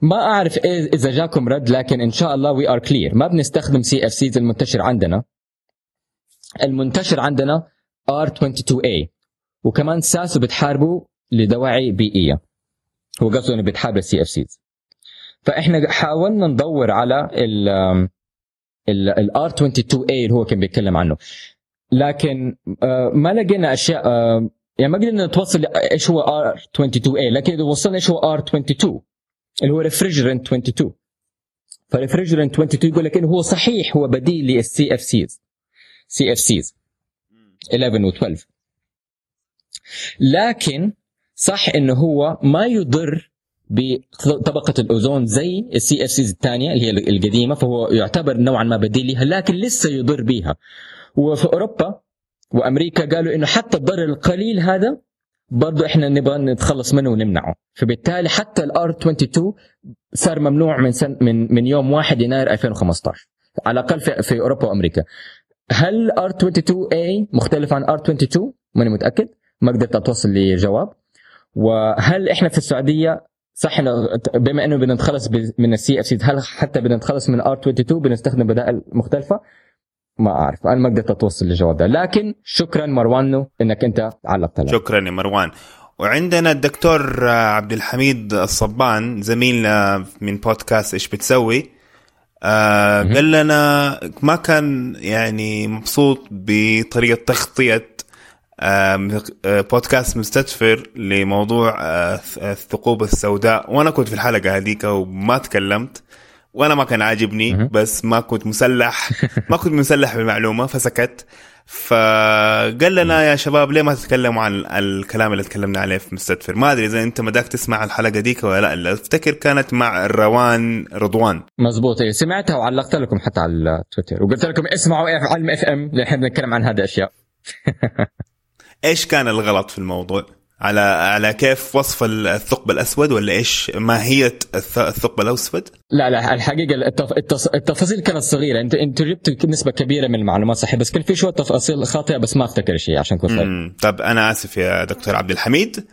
ما 0.00 0.16
أعرف 0.16 0.58
إذا 0.94 1.10
جاكم 1.10 1.48
رد 1.48 1.70
لكن 1.70 2.00
إن 2.00 2.10
شاء 2.10 2.34
الله 2.34 2.52
we 2.52 2.68
are 2.68 2.78
clear 2.78 3.14
ما 3.14 3.26
بنستخدم 3.26 3.82
CFCs 3.82 4.38
المنتشر 4.38 4.82
عندنا. 4.82 5.22
المنتشر 6.62 7.20
عندنا 7.20 7.66
R22A 8.10 9.06
وكمان 9.64 10.00
SASO 10.00 10.40
بتحاربوا 10.40 11.00
لدواعي 11.32 11.92
بيئيه 11.92 12.40
هو 13.22 13.28
قصده 13.28 13.54
إنه 13.54 13.62
بتحارب 13.62 13.96
ال 13.96 14.22
CFCs 14.22 14.60
فإحنا 15.42 15.90
حاولنا 15.90 16.46
ندور 16.46 16.90
على 16.90 17.30
ال 17.32 17.68
ال 18.88 19.30
R22A 19.36 20.10
اللي 20.10 20.32
هو 20.32 20.44
كان 20.44 20.60
بيتكلم 20.60 20.96
عنه. 20.96 21.16
لكن 21.92 22.56
آه، 22.82 23.10
ما 23.14 23.32
لقينا 23.32 23.72
أشياء 23.72 24.06
آه، 24.06 24.50
يعني 24.78 24.92
ما 24.92 24.98
قدرنا 24.98 25.26
نتوصل 25.26 25.64
إيش 25.92 26.10
هو 26.10 26.52
R22A 26.54 27.32
لكن 27.32 27.60
وصلنا 27.60 27.96
إيش 27.96 28.10
هو 28.10 28.38
R22 28.38 29.00
اللي 29.62 29.72
هو 29.74 29.80
refrigerant 29.80 30.46
22 30.46 30.92
ف 31.88 31.93
refrigerant 31.93 32.52
22 32.52 32.92
يقول 32.92 33.04
لك 33.04 33.16
إنه 33.16 33.28
هو 33.28 33.42
صحيح 33.42 33.96
هو 33.96 34.08
بديل 34.08 34.46
لل 34.46 34.94
CFCs 34.94 35.42
CFCs 36.08 36.74
11 37.74 38.10
و12 38.10 38.44
لكن 40.20 40.92
صح 41.34 41.68
إنه 41.68 41.94
هو 41.94 42.38
ما 42.42 42.66
يضر 42.66 43.30
بطبقة 43.70 44.74
الأوزون 44.78 45.26
زي 45.26 45.64
ال 45.74 46.04
CFCs 46.04 46.30
الثانية 46.30 46.72
اللي 46.72 46.86
هي 46.86 46.90
القديمة 46.90 47.54
فهو 47.54 47.88
يعتبر 47.88 48.36
نوعا 48.36 48.64
ما 48.64 48.76
بديل 48.76 49.06
لها 49.06 49.24
لكن 49.24 49.54
لسه 49.54 49.90
يضر 49.90 50.22
بها 50.22 50.56
وفي 51.16 51.44
أوروبا 51.44 52.00
وأمريكا 52.50 53.16
قالوا 53.16 53.34
إنه 53.34 53.46
حتى 53.46 53.76
الضرر 53.76 54.04
القليل 54.04 54.60
هذا 54.60 55.00
برضو 55.50 55.84
إحنا 55.84 56.08
نبغى 56.08 56.38
نتخلص 56.38 56.94
منه 56.94 57.10
ونمنعه. 57.10 57.54
فبالتالي 57.74 58.28
حتى 58.28 58.64
ال 58.64 58.90
R22 58.90 59.54
صار 60.14 60.40
ممنوع 60.40 60.80
من 60.80 60.92
سن 60.92 61.16
من 61.20 61.54
من 61.54 61.66
يوم 61.66 61.92
1 61.92 62.20
يناير 62.20 62.50
2015 62.50 63.28
على 63.66 63.80
الأقل 63.80 64.00
في, 64.00 64.22
في 64.22 64.40
أوروبا 64.40 64.66
وأمريكا. 64.66 65.04
هل 65.72 66.12
R22A 66.18 67.34
مختلف 67.36 67.72
عن 67.72 67.84
R22 67.84 68.40
ماني 68.74 68.90
متأكد. 68.90 69.28
ما 69.60 69.72
قدرت 69.72 69.96
أتوصل 69.96 70.28
لجواب. 70.28 70.92
وهل 71.54 72.28
إحنا 72.28 72.48
في 72.48 72.58
السعودية؟ 72.58 73.24
صح 73.54 73.80
بما 74.34 74.64
إنه 74.64 74.76
بنتخلص 74.76 75.30
من 75.58 75.72
ال 75.72 76.00
CFC 76.00 76.18
هل 76.22 76.42
حتى 76.42 76.80
بنتخلص 76.80 77.28
من 77.28 77.42
R22 77.42 77.92
بنستخدم 77.92 78.46
بدائل 78.46 78.82
مختلفة؟ 78.92 79.40
ما 80.18 80.30
أعرف. 80.30 80.66
أنا 80.66 80.74
ما 80.74 80.88
قدرت 80.88 81.10
أتوصل 81.10 81.46
للجواب 81.46 81.76
ده. 81.76 81.86
لكن 81.86 82.34
شكرا 82.44 82.86
مروان 82.86 83.46
إنك 83.60 83.84
أنت 83.84 84.10
علقت 84.24 84.60
لنا. 84.60 84.72
شكرا 84.72 85.04
يا 85.06 85.10
مروان. 85.10 85.50
وعندنا 85.98 86.50
الدكتور 86.50 87.28
عبد 87.28 87.72
الحميد 87.72 88.34
الصبان 88.34 89.22
زميلنا 89.22 90.04
من 90.20 90.36
بودكاست 90.36 90.94
إيش 90.94 91.08
بتسوي؟ 91.08 91.75
آه 92.42 93.02
قال 93.02 93.30
لنا 93.30 94.00
ما 94.22 94.36
كان 94.36 94.96
يعني 94.98 95.68
مبسوط 95.68 96.26
بطريقة 96.30 97.24
تغطية 97.26 97.88
آه 98.60 99.22
بودكاست 99.44 100.16
مستدفر 100.16 100.90
لموضوع 100.96 101.76
آه 101.80 102.20
الثقوب 102.36 103.02
السوداء. 103.02 103.74
وأنا 103.74 103.90
كنت 103.90 104.08
في 104.08 104.14
الحلقة 104.14 104.56
هذيك 104.56 104.84
وما 104.84 105.38
تكلمت 105.38 106.02
وأنا 106.54 106.74
ما 106.74 106.84
كان 106.84 107.02
عاجبني 107.02 107.68
بس 107.72 108.04
ما 108.04 108.20
كنت 108.20 108.46
مسلح. 108.46 109.10
ما 109.50 109.56
كنت 109.56 109.72
مسلح 109.72 110.16
بالمعلومه 110.16 110.66
فسكت. 110.66 111.26
فقال 111.66 112.94
لنا 112.94 113.30
يا 113.30 113.36
شباب 113.36 113.72
ليه 113.72 113.82
ما 113.82 113.94
تتكلموا 113.94 114.42
عن 114.42 114.64
الكلام 114.66 115.32
اللي 115.32 115.44
تكلمنا 115.44 115.80
عليه 115.80 115.98
في 115.98 116.14
مستدفر؟ 116.14 116.54
ما 116.54 116.72
أدري 116.72 116.86
إذا 116.86 117.02
أنت 117.02 117.20
مداك 117.20 117.48
تسمع 117.48 117.84
الحلقة 117.84 118.20
ديك 118.20 118.44
ولا 118.44 118.74
لأ 118.74 118.92
أفتكر 118.92 119.32
كانت 119.32 119.74
مع 119.74 120.06
الروان 120.06 120.86
رضوان. 120.92 121.42
مزبوط. 121.58 122.00
إيه 122.00 122.10
سمعتها 122.10 122.56
وعلقت 122.56 122.94
لكم 122.94 123.18
حتى 123.18 123.40
على 123.40 123.82
تويتر 123.90 124.22
وقلت 124.22 124.44
لكم 124.44 124.62
اسمعوا 124.66 125.08
إيه 125.08 125.18
علم 125.32 125.50
إف 125.50 125.64
إم 125.64 126.00
إحنا 126.00 126.16
بنتكلم 126.16 126.54
عن 126.54 126.64
هذه 126.64 126.76
الاشياء 126.76 127.12
إيش 128.84 129.06
كان 129.06 129.28
الغلط 129.28 129.70
في 129.70 129.78
الموضوع؟ 129.78 130.35
على 130.60 130.80
على 130.80 131.32
كيف 131.32 131.76
وصف 131.76 132.04
الثقب 132.04 132.70
الأسود 132.70 133.12
ولا 133.12 133.32
إيش؟ 133.32 133.72
ماهيه 133.74 134.38
الثقب 134.54 135.20
الأسود؟ 135.20 135.68
لا 135.90 136.10
لا 136.10 136.34
الحقيقة 136.34 136.74
التف... 136.74 137.12
التفاصيل 137.54 138.00
كانت 138.00 138.18
صغيرة. 138.18 138.60
انت 138.60 138.74
أنت 138.74 139.02
جبت 139.02 139.46
نسبة 139.46 139.70
كبيرة 139.70 140.08
من 140.08 140.14
المعلومات 140.14 140.56
صحيح 140.56 140.74
بس 140.74 140.90
كان 140.90 141.02
في 141.02 141.14
شوية 141.14 141.32
تفاصيل 141.32 141.86
خاطئة 141.86 142.16
بس 142.16 142.36
ما 142.36 142.44
أفتكر 142.44 142.76
شيء 142.76 142.98
عشان 142.98 143.18
كنت 143.18 143.40
طب 143.82 144.00
أنا 144.00 144.30
آسف 144.30 144.56
يا 144.56 144.84
دكتور 144.84 145.16
عبد 145.16 145.30
الحميد. 145.30 145.86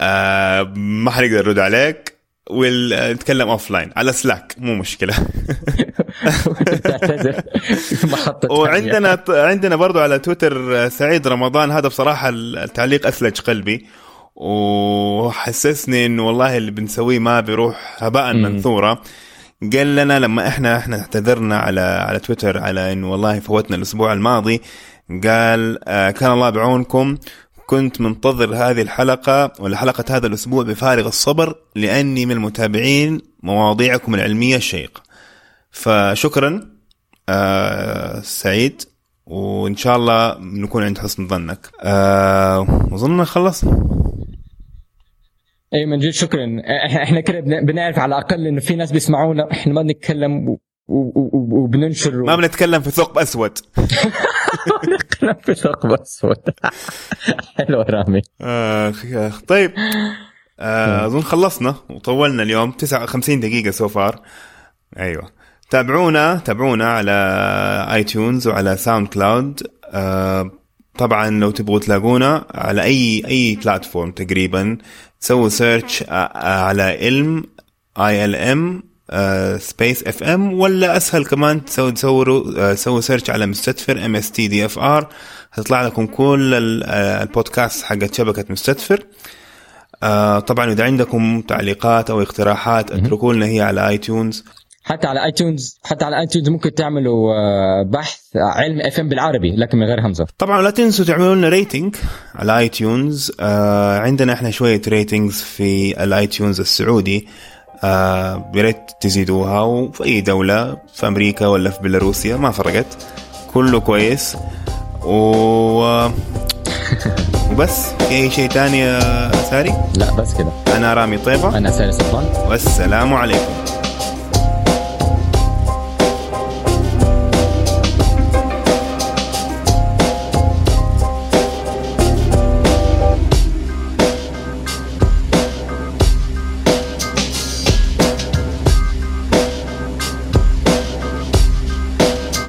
آه 0.00 0.62
ما 0.76 1.10
حنقدر 1.10 1.46
نرد 1.46 1.58
عليك. 1.58 2.19
ونتكلم 2.50 3.48
offline 3.48 3.90
على 3.96 4.12
سلاك 4.12 4.54
مو 4.58 4.74
مشكلة. 4.74 5.14
وعندنا 8.50 9.22
عندنا 9.28 9.76
برضو 9.76 9.98
على 9.98 10.18
تويتر 10.18 10.88
سعيد 10.88 11.28
رمضان. 11.28 11.70
هذا 11.70 11.88
بصراحة 11.88 12.28
التعليق 12.28 13.06
أثلج 13.06 13.40
قلبي. 13.40 13.86
وحسسني 14.34 16.06
إنه 16.06 16.26
والله 16.26 16.56
اللي 16.56 16.70
بنسويه 16.70 17.18
ما 17.18 17.40
بيروح. 17.40 17.96
هباء 17.98 18.34
منثورا 18.34 18.98
قال 19.72 19.96
لنا 19.96 20.18
لما 20.18 20.48
إحنا 20.48 20.78
إحنا 20.78 21.00
اعتذرنا 21.00 21.58
على 21.58 21.80
على 21.80 22.18
تويتر 22.18 22.58
على 22.58 22.92
إنه 22.92 23.12
والله 23.12 23.40
فوتنا 23.40 23.76
الأسبوع 23.76 24.12
الماضي. 24.12 24.60
قال 25.24 25.88
آه 25.88 26.10
كان 26.10 26.32
الله 26.32 26.50
بعونكم. 26.50 27.16
كنت 27.70 28.00
منتظر 28.00 28.54
هذه 28.54 28.82
الحلقة 28.82 29.52
ولا 29.58 29.76
حلقة 29.76 30.16
هذا 30.16 30.26
الأسبوع 30.26 30.64
بفارغ 30.64 31.06
الصبر 31.06 31.54
لأني 31.76 32.26
من 32.26 32.32
المتابعين 32.32 33.20
مواضيعكم 33.42 34.14
العلمية 34.14 34.56
الشيقة 34.56 35.02
فشكرا 35.70 36.70
آه 37.28 38.20
سعيد 38.20 38.82
وإن 39.26 39.76
شاء 39.76 39.96
الله 39.96 40.38
نكون 40.40 40.84
عند 40.84 40.98
حسن 40.98 41.28
ظنك. 41.28 41.70
آه 41.82 42.66
خلصنا. 43.24 43.84
أي 45.74 45.86
من 45.86 45.98
جد 45.98 46.10
شكرا. 46.10 46.62
إحنا 47.02 47.20
كده 47.20 47.40
بنعرف 47.40 47.98
على 47.98 48.14
الأقل 48.14 48.46
إنه 48.46 48.60
في 48.60 48.76
ناس 48.76 48.92
بيسمعونا 48.92 49.52
إحنا 49.52 49.72
ما 49.72 49.82
بنتكلم 49.82 50.56
وبننشر. 50.88 52.22
ما 52.22 52.36
بنتكلم 52.36 52.80
في 52.80 52.90
ثقب 52.90 53.18
أسود. 53.18 53.58
في 55.42 55.54
ثقب 55.54 55.92
اسود 55.92 56.36
حلو 57.56 57.80
رامي. 57.82 58.22
آه 58.40 58.92
طيب. 59.46 59.72
آه، 60.60 61.06
أظن 61.06 61.20
خلصنا 61.20 61.74
وطولنا 61.90 62.42
اليوم. 62.42 62.72
59 62.72 63.40
دقيقة 63.40 63.70
so 63.70 63.88
far 63.88 64.22
أيوه. 64.98 65.30
تابعونا 65.70 66.36
تابعونا 66.36 66.92
على 66.92 67.12
iTunes 67.94 68.46
وعلى 68.48 68.76
SoundCloud 68.76 69.62
آه 69.84 70.50
طبعا 70.98 71.30
لو 71.30 71.50
تبغوا 71.50 71.78
تلاقونا 71.78 72.44
على 72.54 72.82
أي 72.82 73.22
أي 73.26 73.58
platform 73.64 74.12
تقريبا. 74.12 74.78
سووا 75.20 75.48
search 75.48 76.04
على 76.08 76.82
علم 76.82 77.44
ILM 77.98 78.89
space 79.58 80.02
FM 80.02 80.52
ولا 80.52 80.96
أسهل 80.96 81.24
كمان 81.24 81.64
تسوي 81.64 81.92
تسووا 81.92 82.74
سووا 82.74 83.00
search 83.00 83.30
على 83.30 83.46
مستدفر 83.46 84.04
ام 84.04 84.16
اس 84.16 84.30
تي 84.30 84.48
دي 84.48 84.64
اف 84.64 84.78
ار 84.78 85.08
هتطلع 85.52 85.86
لكم 85.86 86.06
كل 86.06 86.54
البودكاست 86.84 87.84
حقت 87.84 88.14
شبكة 88.14 88.44
مستدفر. 88.50 89.06
آه 90.02 90.38
طبعا 90.38 90.72
إذا 90.72 90.84
عندكم 90.84 91.40
تعليقات 91.40 92.10
أو 92.10 92.22
اقتراحات 92.22 92.90
اتركوا 92.90 93.32
لنا 93.32 93.46
هي 93.46 93.60
على 93.60 93.88
iTunes 93.88 94.44
حتى 94.84 95.06
على 95.06 95.24
iTunes 95.24 95.78
حتى 95.84 96.04
على 96.04 96.20
iTunes 96.20 96.48
ممكن 96.48 96.74
تعملوا 96.74 97.32
بحث 97.82 98.20
علم 98.36 98.80
اف 98.80 99.00
ام 99.00 99.08
بالعربي 99.08 99.56
لكن 99.56 99.78
من 99.78 99.86
غير 99.86 100.06
همزة. 100.06 100.26
طبعا 100.38 100.62
لا 100.62 100.70
تنسوا 100.70 101.04
تعملوا 101.04 101.34
لنا 101.34 101.48
rating 101.48 101.96
على 102.34 102.58
iTunes 102.58 103.32
آه 103.40 103.98
عندنا 103.98 104.32
إحنا 104.32 104.50
شوية 104.50 104.82
ratings 104.88 105.42
في 105.42 106.02
ال 106.04 106.26
iTunes 106.26 106.60
السعودي. 106.60 107.26
آه 107.26 107.49
يا 107.84 108.62
ريت 108.62 108.90
تزيدوها. 109.00 109.60
وفي 109.60 110.04
اي 110.04 110.20
دولة 110.20 110.76
في 110.94 111.06
أمريكا 111.06 111.46
ولا 111.46 111.70
في 111.70 111.82
بيلاروسيا 111.82 112.36
ما 112.36 112.50
فرقت. 112.50 112.86
كله 113.54 113.80
كويس. 113.80 114.36
و 115.02 115.10
وبس. 117.50 117.86
في 117.98 118.14
أي 118.14 118.30
شيء 118.30 118.48
ثاني 118.50 118.78
يا 118.78 119.30
ساري؟ 119.50 119.74
لا 119.96 120.12
بس 120.14 120.34
كده. 120.34 120.48
أنا 120.76 120.94
رامي 120.94 121.18
طيبة. 121.18 121.58
أنا 121.58 121.70
ساري 121.70 121.92
صفان 121.92 122.24
والسلام 122.48 123.14
عليكم. 123.14 123.69